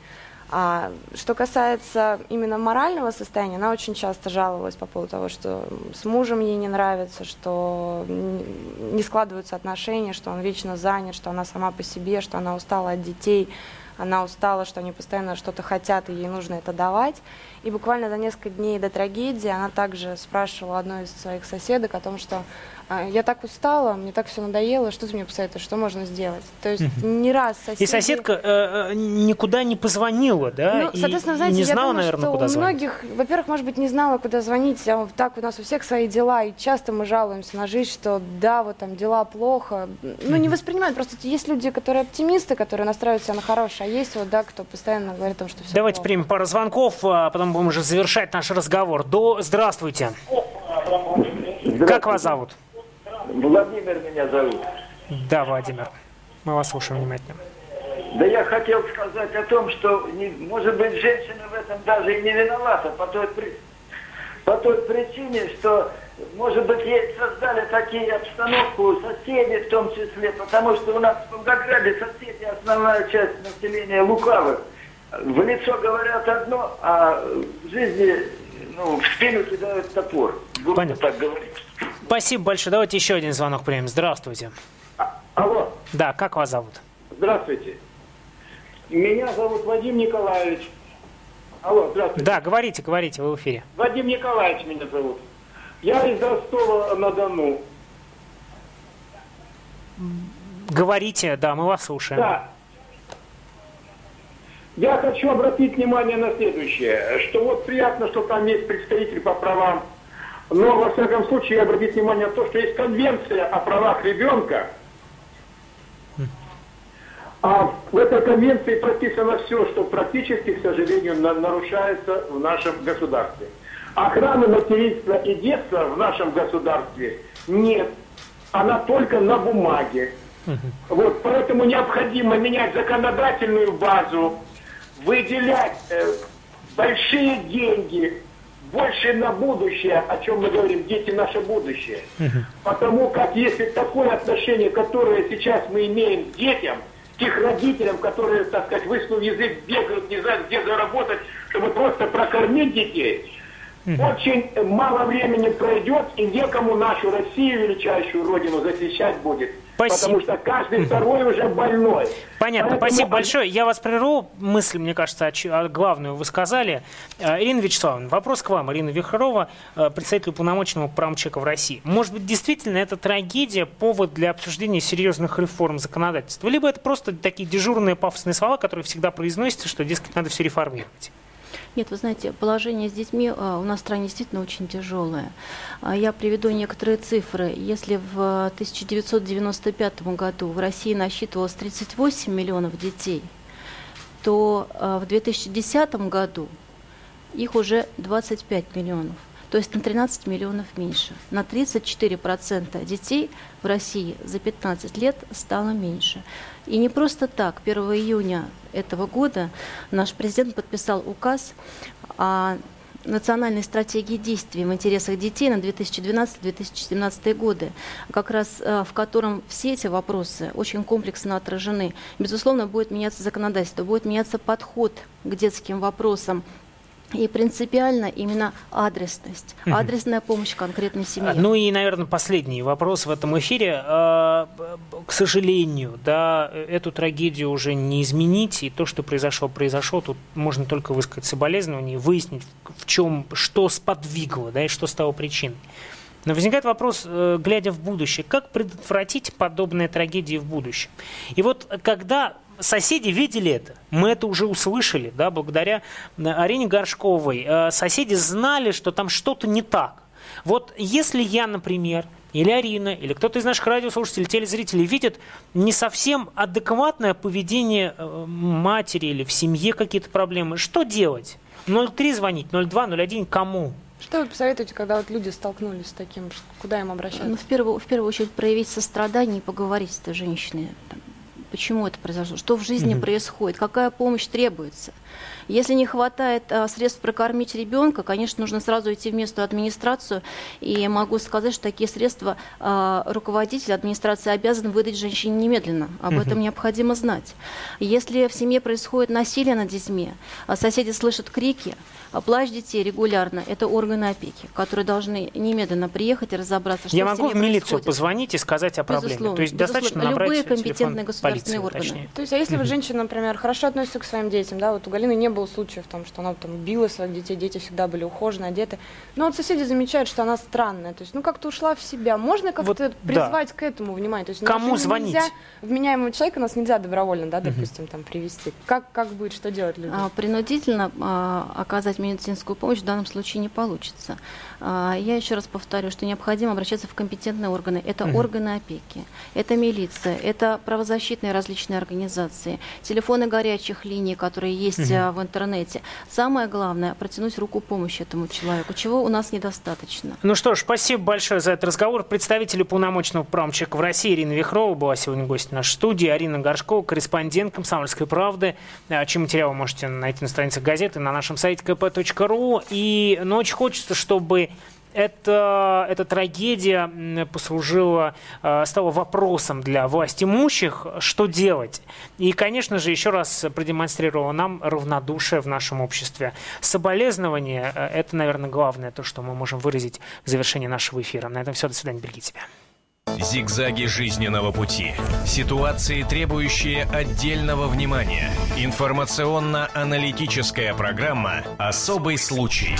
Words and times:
А 0.54 0.92
что 1.14 1.34
касается 1.34 2.20
именно 2.28 2.58
морального 2.58 3.10
состояния, 3.10 3.56
она 3.56 3.70
очень 3.70 3.94
часто 3.94 4.28
жаловалась 4.28 4.76
по 4.76 4.84
поводу 4.84 5.10
того, 5.10 5.28
что 5.30 5.66
с 5.94 6.04
мужем 6.04 6.40
ей 6.40 6.56
не 6.56 6.68
нравится, 6.68 7.24
что 7.24 8.04
не 8.06 9.02
складываются 9.02 9.56
отношения, 9.56 10.12
что 10.12 10.30
он 10.30 10.40
вечно 10.40 10.76
занят, 10.76 11.14
что 11.14 11.30
она 11.30 11.46
сама 11.46 11.70
по 11.70 11.82
себе, 11.82 12.20
что 12.20 12.36
она 12.36 12.54
устала 12.54 12.90
от 12.90 13.02
детей, 13.02 13.48
она 13.96 14.22
устала, 14.22 14.66
что 14.66 14.80
они 14.80 14.92
постоянно 14.92 15.36
что-то 15.36 15.62
хотят, 15.62 16.10
и 16.10 16.12
ей 16.12 16.28
нужно 16.28 16.54
это 16.54 16.74
давать. 16.74 17.22
И 17.62 17.70
буквально 17.70 18.08
за 18.10 18.16
несколько 18.16 18.50
дней 18.50 18.78
до 18.78 18.90
трагедии 18.90 19.48
она 19.48 19.68
также 19.68 20.16
спрашивала 20.16 20.78
одной 20.80 21.04
из 21.04 21.10
своих 21.12 21.44
соседок 21.44 21.94
о 21.94 22.00
том, 22.00 22.18
что 22.18 22.42
«А, 22.88 23.04
я 23.04 23.22
так 23.22 23.44
устала, 23.44 23.94
мне 23.94 24.10
так 24.12 24.26
все 24.26 24.42
надоело, 24.42 24.90
что 24.90 25.06
ты 25.06 25.14
мне 25.14 25.24
посоветуешь, 25.24 25.62
что 25.64 25.76
можно 25.76 26.04
сделать? 26.04 26.42
То 26.62 26.68
есть 26.70 26.82
Мгм. 26.98 27.22
не 27.22 27.32
раз 27.32 27.56
соседи... 27.64 27.84
И 27.84 27.86
соседка 27.86 28.32
э, 28.32 28.90
э, 28.90 28.94
никуда 28.94 29.62
не 29.62 29.76
позвонила, 29.76 30.50
да? 30.50 30.74
Ну, 30.82 30.90
и, 30.90 30.98
соответственно, 31.00 31.36
знаете, 31.36 31.54
не 31.56 31.62
я 31.62 31.66
знала, 31.66 31.88
думаю, 31.92 31.96
наверное, 31.98 32.20
что 32.20 32.32
куда 32.32 32.44
у 32.44 32.48
звонить. 32.48 32.80
многих, 32.80 33.04
во-первых, 33.16 33.46
может 33.48 33.64
быть, 33.64 33.78
не 33.78 33.88
знала, 33.88 34.18
куда 34.18 34.40
звонить, 34.42 34.86
а 34.88 35.08
так 35.16 35.38
у 35.38 35.40
нас 35.40 35.58
у 35.58 35.62
всех 35.62 35.84
свои 35.84 36.08
дела, 36.08 36.42
и 36.44 36.52
часто 36.58 36.92
мы 36.92 37.06
жалуемся 37.06 37.56
на 37.56 37.66
жизнь, 37.68 37.90
что 37.90 38.20
да, 38.40 38.62
вот 38.64 38.76
там 38.78 38.96
дела 38.96 39.24
плохо, 39.24 39.88
ну, 40.02 40.36
не 40.36 40.48
воспринимают, 40.48 40.94
просто 40.96 41.16
есть 41.22 41.48
люди, 41.48 41.70
которые 41.70 42.02
оптимисты, 42.02 42.56
которые 42.56 42.84
настраивают 42.86 43.22
себя 43.22 43.34
на 43.34 43.42
хорошее, 43.42 43.88
а 43.88 43.92
есть 43.92 44.16
вот, 44.16 44.28
да, 44.28 44.42
кто 44.42 44.64
постоянно 44.64 45.14
говорит 45.14 45.36
о 45.36 45.38
том, 45.40 45.48
что 45.48 45.62
все 45.64 45.72
Давайте 45.74 46.02
примем 46.02 46.24
пару 46.24 46.44
звонков, 46.44 46.96
а 47.04 47.30
потом 47.30 47.51
будем 47.52 47.68
уже 47.68 47.82
завершать 47.82 48.32
наш 48.32 48.50
разговор. 48.50 49.04
До... 49.04 49.40
Здравствуйте. 49.40 50.10
Как 51.86 52.06
вас 52.06 52.22
зовут? 52.22 52.50
Владимир 53.28 53.98
меня 54.00 54.28
зовут. 54.28 54.56
Да, 55.30 55.44
Владимир. 55.44 55.88
Мы 56.44 56.54
вас 56.54 56.70
слушаем 56.70 57.00
внимательно. 57.02 57.36
Да 58.14 58.26
я 58.26 58.44
хотел 58.44 58.82
сказать 58.88 59.34
о 59.34 59.42
том, 59.44 59.70
что, 59.70 60.06
не- 60.14 60.28
может 60.28 60.76
быть, 60.76 60.92
женщина 61.00 61.44
в 61.50 61.54
этом 61.54 61.78
даже 61.86 62.18
и 62.18 62.22
не 62.22 62.32
виновата, 62.32 62.90
по 62.90 63.06
той, 63.06 63.26
по 64.44 64.56
той 64.58 64.82
причине, 64.82 65.48
что, 65.58 65.90
может 66.36 66.66
быть, 66.66 66.84
ей 66.84 67.14
создали 67.18 67.64
такие 67.70 68.12
обстановку, 68.12 69.00
соседи 69.00 69.64
в 69.64 69.70
том 69.70 69.88
числе, 69.94 70.32
потому 70.32 70.76
что 70.76 70.96
у 70.96 70.98
нас 70.98 71.16
в 71.30 71.32
Волгограде 71.36 71.94
соседи, 71.98 72.44
основная 72.44 73.08
часть 73.08 73.34
населения 73.44 74.02
лукавых. 74.02 74.60
В 75.20 75.42
лицо 75.42 75.78
говорят 75.78 76.26
одно, 76.28 76.76
а 76.80 77.22
в 77.64 77.68
жизни, 77.68 78.16
ну, 78.76 78.98
в 78.98 79.06
спину 79.14 79.44
кидают 79.44 79.92
топор. 79.92 80.40
Будут 80.60 80.76
Понятно. 80.76 81.02
так 81.10 81.18
говорить. 81.18 81.52
Спасибо 82.06 82.44
большое. 82.44 82.72
Давайте 82.72 82.96
еще 82.96 83.14
один 83.14 83.32
звонок 83.32 83.62
примем. 83.64 83.88
Здравствуйте. 83.88 84.50
Алло, 85.34 85.72
Да, 85.92 86.12
как 86.12 86.36
вас 86.36 86.50
зовут? 86.50 86.80
здравствуйте. 87.10 87.76
Меня 88.90 89.32
зовут 89.32 89.64
Вадим 89.64 89.96
Николаевич. 89.96 90.68
Алло, 91.62 91.88
здравствуйте. 91.92 92.24
Да, 92.24 92.40
говорите, 92.40 92.82
говорите, 92.82 93.22
вы 93.22 93.32
в 93.32 93.36
эфире. 93.36 93.62
Вадим 93.76 94.06
Николаевич 94.06 94.66
меня 94.66 94.86
зовут. 94.90 95.18
Я 95.82 96.06
из 96.06 96.20
Ростова-на-Дону. 96.22 97.60
Говорите, 100.70 101.36
да, 101.36 101.54
мы 101.54 101.66
вас 101.66 101.84
слушаем. 101.84 102.20
Да. 102.20 102.48
Я 104.76 104.96
хочу 104.98 105.28
обратить 105.30 105.76
внимание 105.76 106.16
на 106.16 106.32
следующее, 106.36 107.18
что 107.28 107.44
вот 107.44 107.66
приятно, 107.66 108.08
что 108.08 108.22
там 108.22 108.46
есть 108.46 108.66
представитель 108.66 109.20
по 109.20 109.34
правам, 109.34 109.82
но 110.50 110.76
во 110.76 110.90
всяком 110.92 111.26
случае 111.26 111.60
обратить 111.62 111.94
внимание 111.94 112.26
на 112.26 112.32
то, 112.32 112.46
что 112.46 112.58
есть 112.58 112.74
конвенция 112.76 113.44
о 113.46 113.58
правах 113.60 114.02
ребенка, 114.04 114.68
а 117.42 117.74
в 117.90 117.96
этой 117.96 118.22
конвенции 118.22 118.76
прописано 118.76 119.38
все, 119.38 119.66
что 119.66 119.84
практически, 119.84 120.54
к 120.54 120.62
сожалению, 120.62 121.16
на- 121.20 121.34
нарушается 121.34 122.24
в 122.30 122.38
нашем 122.38 122.82
государстве. 122.84 123.48
Охраны 123.94 124.46
материнства 124.46 125.14
и 125.14 125.34
детства 125.34 125.84
в 125.86 125.98
нашем 125.98 126.30
государстве 126.30 127.18
нет. 127.48 127.88
Она 128.52 128.78
только 128.80 129.20
на 129.20 129.38
бумаге. 129.38 130.12
Вот, 130.88 131.22
поэтому 131.22 131.64
необходимо 131.64 132.36
менять 132.36 132.74
законодательную 132.74 133.72
базу, 133.72 134.38
выделять 135.04 135.78
э, 135.90 136.12
большие 136.76 137.38
деньги, 137.44 138.22
больше 138.72 139.12
на 139.12 139.32
будущее, 139.32 140.02
о 140.08 140.16
чем 140.18 140.40
мы 140.40 140.50
говорим, 140.50 140.84
дети 140.84 141.10
наше 141.10 141.40
будущее. 141.40 142.00
Потому 142.64 143.10
как 143.10 143.36
если 143.36 143.66
такое 143.66 144.10
отношение, 144.10 144.70
которое 144.70 145.28
сейчас 145.28 145.62
мы 145.70 145.86
имеем 145.86 146.32
к 146.32 146.36
детям, 146.36 146.78
к 147.18 147.22
их 147.22 147.36
родителям, 147.42 147.98
которые, 147.98 148.44
так 148.44 148.66
сказать, 148.66 148.86
высунув 148.86 149.22
язык, 149.22 149.64
бегают, 149.66 150.08
не 150.08 150.20
знают, 150.20 150.46
где 150.46 150.64
заработать, 150.64 151.18
чтобы 151.50 151.68
просто 151.70 152.06
прокормить 152.06 152.72
детей, 152.72 153.38
очень 153.84 154.48
мало 154.64 155.04
времени 155.04 155.50
пройдет, 155.50 156.06
и 156.16 156.24
некому 156.24 156.76
нашу 156.76 157.10
Россию, 157.10 157.68
величайшую 157.68 158.24
Родину, 158.24 158.60
защищать 158.60 159.16
будет. 159.18 159.50
Потому 159.88 160.20
что 160.20 160.36
каждый 160.36 160.84
второй 160.86 161.24
уже 161.24 161.48
больной. 161.48 162.08
Понятно, 162.38 162.70
Поэтому- 162.76 162.90
спасибо 162.90 163.10
большое. 163.10 163.48
Я 163.48 163.64
вас 163.64 163.78
прерву. 163.78 164.28
Мысль, 164.38 164.78
мне 164.78 164.94
кажется, 164.94 165.30
главную 165.70 166.14
вы 166.14 166.24
сказали. 166.24 166.82
Э, 167.18 167.40
Ирина 167.42 167.60
Вячеславовна, 167.60 168.08
вопрос 168.08 168.42
к 168.42 168.50
вам. 168.50 168.72
Ирина 168.72 168.90
Вихрова, 168.90 169.48
э, 169.76 169.90
представитель 169.90 170.30
уполномоченного 170.30 170.88
по 170.88 170.94
правам 170.94 171.14
человека 171.14 171.40
в 171.40 171.44
России. 171.44 171.80
Может 171.84 172.14
быть, 172.14 172.26
действительно, 172.26 172.78
эта 172.78 172.96
трагедия 172.96 173.66
повод 173.66 174.12
для 174.14 174.30
обсуждения 174.30 174.80
серьезных 174.80 175.38
реформ 175.38 175.78
законодательства? 175.78 176.48
Либо 176.48 176.68
это 176.68 176.80
просто 176.80 177.14
такие 177.14 177.48
дежурные 177.48 177.96
пафосные 177.96 178.34
слова, 178.34 178.56
которые 178.56 178.84
всегда 178.84 179.10
произносятся, 179.10 179.68
что, 179.68 179.84
дескать, 179.84 180.14
надо 180.14 180.30
все 180.30 180.42
реформировать? 180.42 181.10
Нет, 181.74 181.90
вы 181.90 181.96
знаете, 181.96 182.32
положение 182.32 182.90
с 182.90 182.92
детьми 182.92 183.32
а, 183.34 183.58
у 183.58 183.64
нас 183.64 183.78
в 183.78 183.80
стране 183.80 184.04
действительно 184.04 184.42
очень 184.42 184.68
тяжелое. 184.68 185.32
А, 185.80 185.96
Я 185.96 186.12
приведу 186.12 186.50
некоторые 186.50 186.98
цифры. 186.98 187.50
Если 187.56 187.98
в 188.12 188.46
1995 188.46 190.02
году 190.02 190.48
в 190.48 190.58
России 190.58 190.92
насчитывалось 190.92 191.54
38 191.54 192.30
миллионов 192.30 192.78
детей, 192.78 193.22
то 194.22 194.68
а, 194.74 194.98
в 194.98 195.06
2010 195.06 195.94
году 196.10 196.46
их 197.32 197.54
уже 197.54 197.86
25 197.96 198.76
миллионов. 198.76 199.16
То 199.52 199.58
есть 199.58 199.74
на 199.74 199.82
13 199.82 200.26
миллионов 200.26 200.66
меньше. 200.78 201.12
На 201.30 201.42
34% 201.42 202.86
детей 202.86 203.30
в 203.62 203.66
России 203.66 204.16
за 204.24 204.38
15 204.38 204.96
лет 204.96 205.14
стало 205.30 205.70
меньше. 205.74 206.22
И 206.66 206.78
не 206.78 206.88
просто 206.88 207.28
так. 207.28 207.60
1 207.62 207.76
июня 207.92 208.46
этого 208.72 209.06
года 209.06 209.50
наш 209.90 210.14
президент 210.14 210.54
подписал 210.54 211.04
указ 211.06 211.52
о 212.16 212.56
национальной 213.04 213.62
стратегии 213.62 214.16
действий 214.16 214.64
в 214.64 214.72
интересах 214.72 215.18
детей 215.18 215.50
на 215.50 215.56
2012-2017 215.56 217.34
годы, 217.34 217.72
как 218.10 218.30
раз 218.30 218.56
э, 218.60 218.84
в 218.88 218.94
котором 218.94 219.42
все 219.48 219.74
эти 219.74 219.86
вопросы 219.86 220.50
очень 220.54 220.82
комплексно 220.82 221.36
отражены. 221.36 221.94
Безусловно, 222.18 222.66
будет 222.66 222.90
меняться 222.90 223.22
законодательство, 223.22 223.84
будет 223.84 224.06
меняться 224.06 224.38
подход 224.38 224.92
к 225.24 225.34
детским 225.34 225.78
вопросам. 225.80 226.42
И 227.12 227.28
принципиально 227.28 228.06
именно 228.06 228.52
адресность, 228.70 229.54
адресная 229.66 230.20
помощь 230.20 230.54
конкретной 230.54 231.04
семье. 231.04 231.34
Ну 231.34 231.54
и, 231.54 231.70
наверное, 231.70 232.06
последний 232.06 232.62
вопрос 232.62 233.06
в 233.06 233.10
этом 233.10 233.38
эфире. 233.38 233.82
А, 233.84 234.48
К 235.06 235.12
сожалению, 235.12 235.98
да, 236.04 236.50
эту 236.52 236.92
трагедию 236.92 237.50
уже 237.50 237.74
не 237.74 238.02
изменить, 238.02 238.62
и 238.62 238.70
то, 238.70 238.86
что 238.86 239.02
произошло, 239.02 239.48
произошло. 239.48 240.00
Тут 240.00 240.16
можно 240.34 240.64
только 240.64 240.92
высказать 240.92 241.24
соболезнования, 241.24 241.98
выяснить, 241.98 242.42
в 242.76 242.86
чем, 242.86 243.26
что 243.32 243.68
сподвигло, 243.68 244.50
да, 244.50 244.64
и 244.64 244.68
что 244.68 244.86
стало 244.86 245.12
причиной. 245.12 245.56
Но 246.24 246.34
возникает 246.34 246.64
вопрос, 246.64 247.02
э, 247.04 247.38
глядя 247.40 247.72
в 247.72 247.80
будущее, 247.80 248.24
как 248.26 248.50
предотвратить 248.50 249.32
подобные 249.34 249.88
трагедии 249.88 250.36
в 250.36 250.44
будущем? 250.44 250.90
И 251.34 251.42
вот 251.42 251.66
когда 251.82 252.34
соседи 252.62 253.10
видели 253.10 253.50
это, 253.52 253.74
мы 253.90 254.10
это 254.10 254.26
уже 254.26 254.46
услышали, 254.46 255.12
да, 255.16 255.30
благодаря 255.30 255.82
э, 256.16 256.24
Арине 256.24 256.66
Горшковой, 256.66 257.44
э, 257.46 257.70
соседи 257.70 258.14
знали, 258.14 258.70
что 258.70 258.92
там 258.92 259.08
что-то 259.08 259.46
не 259.46 259.62
так. 259.62 260.02
Вот 260.44 260.72
если 260.78 261.22
я, 261.22 261.46
например, 261.46 262.06
или 262.32 262.50
Арина, 262.50 262.94
или 262.94 263.12
кто-то 263.12 263.38
из 263.38 263.44
наших 263.44 263.66
радиослушателей, 263.66 264.26
телезрителей 264.26 264.86
видит 264.86 265.18
не 265.52 265.72
совсем 265.72 266.30
адекватное 266.34 267.12
поведение 267.12 267.94
матери 267.98 269.06
или 269.06 269.24
в 269.24 269.32
семье 269.32 269.74
какие-то 269.74 270.08
проблемы, 270.08 270.56
что 270.56 270.82
делать? 270.82 271.36
03 271.66 272.14
звонить, 272.14 272.46
02, 272.50 272.86
01, 272.86 273.26
кому? 273.26 273.74
Что 274.00 274.20
вы 274.20 274.26
посоветуете, 274.26 274.74
когда 274.74 274.96
вот 274.96 275.10
люди 275.10 275.28
столкнулись 275.28 275.88
с 275.88 275.92
таким, 275.92 276.30
куда 276.58 276.80
им 276.80 276.90
обращаться? 276.90 277.26
Ну, 277.26 277.36
в 277.36 277.44
первую, 277.44 277.78
в 277.78 277.84
первую 277.84 278.08
очередь 278.08 278.32
проявить 278.32 278.68
сострадание 278.68 279.38
и 279.38 279.40
поговорить 279.40 279.92
с 279.92 280.00
этой 280.00 280.14
женщиной. 280.14 280.68
Почему 281.52 281.86
это 281.86 281.98
произошло? 281.98 282.38
Что 282.38 282.56
в 282.56 282.62
жизни 282.62 282.96
mm-hmm. 282.96 283.00
происходит? 283.00 283.58
Какая 283.58 283.90
помощь 283.90 284.26
требуется? 284.26 284.90
Если 285.48 285.74
не 285.74 285.86
хватает 285.86 286.44
а, 286.50 286.68
средств 286.68 287.00
прокормить 287.00 287.54
ребенка, 287.54 288.02
конечно, 288.02 288.40
нужно 288.42 288.60
сразу 288.60 288.92
идти 288.92 289.10
в 289.10 289.14
местную 289.14 289.44
администрацию. 289.44 290.22
И 290.60 290.86
могу 290.88 291.18
сказать, 291.18 291.52
что 291.54 291.64
такие 291.64 291.88
средства 291.88 292.36
а, 292.60 293.02
руководитель 293.06 293.72
администрации 293.72 294.30
обязан 294.30 294.70
выдать 294.70 294.96
женщине 294.96 295.36
немедленно. 295.36 295.88
Об 296.00 296.18
этом 296.18 296.40
необходимо 296.40 296.94
знать. 296.94 297.34
Если 297.80 298.26
в 298.28 298.32
семье 298.32 298.60
происходит 298.60 299.10
насилие 299.10 299.54
над 299.54 299.68
детьми, 299.68 300.10
а 300.46 300.56
соседи 300.56 300.90
слышат 300.90 301.28
крики, 301.30 301.74
плач 302.24 302.50
детей 302.50 302.82
регулярно– 302.82 303.42
это 303.46 303.66
органы 303.66 304.10
опеки, 304.10 304.46
которые 304.54 304.84
должны 304.84 305.30
немедленно 305.34 305.88
приехать 305.88 306.32
и 306.34 306.36
разобраться, 306.36 306.88
что 306.88 306.96
Я 306.96 307.04
могу 307.06 307.28
в 307.28 307.34
милицию 307.34 307.60
происходит. 307.60 307.86
позвонить 307.86 308.34
и 308.34 308.38
сказать 308.38 308.78
о 308.78 308.84
проблеме? 308.84 309.14
Безусловно, 309.14 309.36
То 309.36 309.42
есть 309.42 309.54
безусловно. 309.54 309.80
достаточно 309.80 310.10
набрать 310.10 310.28
Любые 310.28 310.42
компетентные 310.44 311.04
государственные 311.04 311.60
полиции, 311.60 311.78
органы. 311.78 311.84
точнее. 311.84 312.10
То 312.14 312.20
есть, 312.20 312.32
а 312.34 312.36
если 312.36 312.56
вот 312.56 312.66
женщина, 312.66 313.02
например, 313.04 313.38
хорошо 313.38 313.68
относится 313.68 313.98
к 313.98 314.04
своим 314.04 314.28
детям, 314.28 314.58
да, 314.58 314.72
вот 314.74 314.86
у 314.86 314.90
Галины 315.02 315.16
не 315.18 315.28
было 315.28 315.46
случаев, 315.46 315.84
там, 315.88 316.06
что 316.06 316.20
она 316.22 316.34
там 316.34 316.56
била 316.58 316.86
своих 316.86 317.12
детей, 317.12 317.34
дети 317.36 317.58
всегда 317.58 317.88
были 317.88 318.04
ухожены, 318.04 318.46
одеты, 318.46 318.78
но 319.16 319.26
вот 319.26 319.34
соседи 319.34 319.64
замечают, 319.64 320.08
что 320.08 320.22
она 320.22 320.36
странная, 320.36 320.94
то 320.94 321.02
есть, 321.02 321.12
ну, 321.12 321.22
как-то 321.22 321.48
ушла 321.48 321.74
в 321.74 321.82
себя. 321.82 322.16
Можно 322.16 322.52
как-то 322.52 322.84
Вот, 322.84 322.96
призвать 323.02 323.48
да. 323.48 323.54
к 323.54 323.62
этому 323.64 323.94
внимание? 323.94 324.24
То 324.24 324.30
есть, 324.30 324.44
Кому 324.44 324.58
нашему 324.60 324.76
звонить? 324.76 325.14
Нельзя, 325.14 325.26
вменяемого 325.60 326.12
человека 326.12 326.38
нас 326.38 326.54
нельзя 326.54 326.78
добровольно, 326.78 327.26
да, 327.26 327.40
допустим, 327.40 327.88
там, 327.88 328.04
привести. 328.04 328.52
Как, 328.64 328.92
как 328.92 329.08
будет, 329.08 329.32
что 329.32 329.50
делать 329.50 329.76
людям? 329.76 329.94
А, 329.96 330.08
Принудительно 330.10 330.92
а, 331.00 331.52
оказать 331.56 331.98
медицинскую 331.98 332.54
помощь 332.54 332.78
в 332.78 332.84
данном 332.84 333.06
случае 333.06 333.40
не 333.40 333.48
получится. 333.48 334.18
А, 334.60 334.94
Я 334.96 335.16
еще 335.16 335.34
раз 335.34 335.48
повторю, 335.48 335.90
что 335.90 336.06
необходимо 336.06 336.52
обращаться 336.52 336.86
в 336.86 336.94
компетентные 336.94 337.48
органы. 337.48 337.82
Это 337.84 338.06
Мгм. 338.06 338.16
органы 338.16 338.54
опеки, 338.56 339.04
это 339.34 339.56
милиция, 339.56 340.16
это 340.16 340.60
правозащитные 340.64 341.32
различные 341.32 341.78
организации, 341.78 342.60
телефоны 342.82 343.26
горячих 343.26 343.84
линий, 343.84 344.14
которые 344.14 344.54
есть 344.54 344.78
А, 344.96 345.12
в 345.12 345.20
интернете. 345.20 345.82
Самое 346.10 346.48
главное– 346.48 346.94
протянуть 346.98 347.38
руку 347.38 347.60
помощи 347.60 348.02
этому 348.02 348.28
человеку, 348.28 348.74
чего 348.74 349.02
у 349.02 349.08
нас 349.08 349.32
недостаточно. 349.32 350.16
Ну 350.22 350.34
что 350.34 350.54
ж, 350.54 350.60
спасибо 350.60 351.02
большое 351.02 351.40
за 351.40 351.52
этот 351.52 351.64
разговор. 351.64 352.04
Представитель 352.04 352.62
уполномоченного 352.62 353.24
правомчика 353.24 353.76
в 353.76 353.80
России 353.80 354.14
Ирина 354.14 354.32
Вихрова 354.32 354.74
была 354.74 354.96
сегодня 354.96 355.24
гостем 355.24 355.56
нашей 355.56 355.72
студии. 355.72 356.08
Арина 356.08 356.38
Горшкова, 356.38 356.82
корреспондент 356.82 357.54
«Комсомольской 357.54 358.06
правды». 358.06 358.56
А, 358.88 359.04
Чьи 359.06 359.20
материалы 359.20 359.54
можете 359.54 359.88
найти 359.88 360.18
на 360.22 360.28
страницах 360.28 360.62
газеты, 360.62 361.00
на 361.00 361.12
нашем 361.12 361.36
сайте 361.36 361.62
kp.ru. 361.64 362.62
И 362.70 363.20
ну, 363.24 363.36
очень 363.36 363.54
хочется, 363.54 363.94
чтобы 363.94 364.50
это, 364.94 365.86
эта 365.88 366.04
трагедия 366.04 367.26
послужила, 367.26 368.14
э, 368.42 368.64
стала 368.66 368.90
вопросом 368.90 369.60
для 369.60 369.88
власть 369.88 370.22
имущих, 370.22 370.86
что 370.98 371.26
делать. 371.26 371.82
И, 372.18 372.32
конечно 372.32 372.78
же, 372.78 372.90
еще 372.90 373.10
раз 373.10 373.46
продемонстрировала 373.54 374.32
нам 374.32 374.62
равнодушие 374.62 375.40
в 375.40 375.46
нашем 375.46 375.80
обществе. 375.80 376.32
Соболезнование 376.60 377.72
э,– 377.74 377.86
это, 377.94 378.16
наверное, 378.16 378.50
главное, 378.50 378.90
то, 378.90 379.02
что 379.02 379.22
мы 379.22 379.34
можем 379.34 379.58
выразить 379.58 380.00
в 380.24 380.30
завершении 380.30 380.66
нашего 380.66 381.00
эфира. 381.00 381.28
На 381.28 381.42
этом 381.42 381.54
все. 381.54 381.68
До 381.68 381.74
свидания. 381.74 382.00
Берегите 382.00 382.28
себя. 382.28 382.40
Зигзаги 383.18 383.86
жизненного 383.86 384.52
пути. 384.52 384.92
Ситуации, 385.26 386.04
требующие 386.04 386.84
отдельного 386.84 387.66
внимания. 387.66 388.30
Информационно-аналитическая 388.56 390.72
программа 390.74 391.42
«Особый 391.58 392.16
случай». 392.16 392.76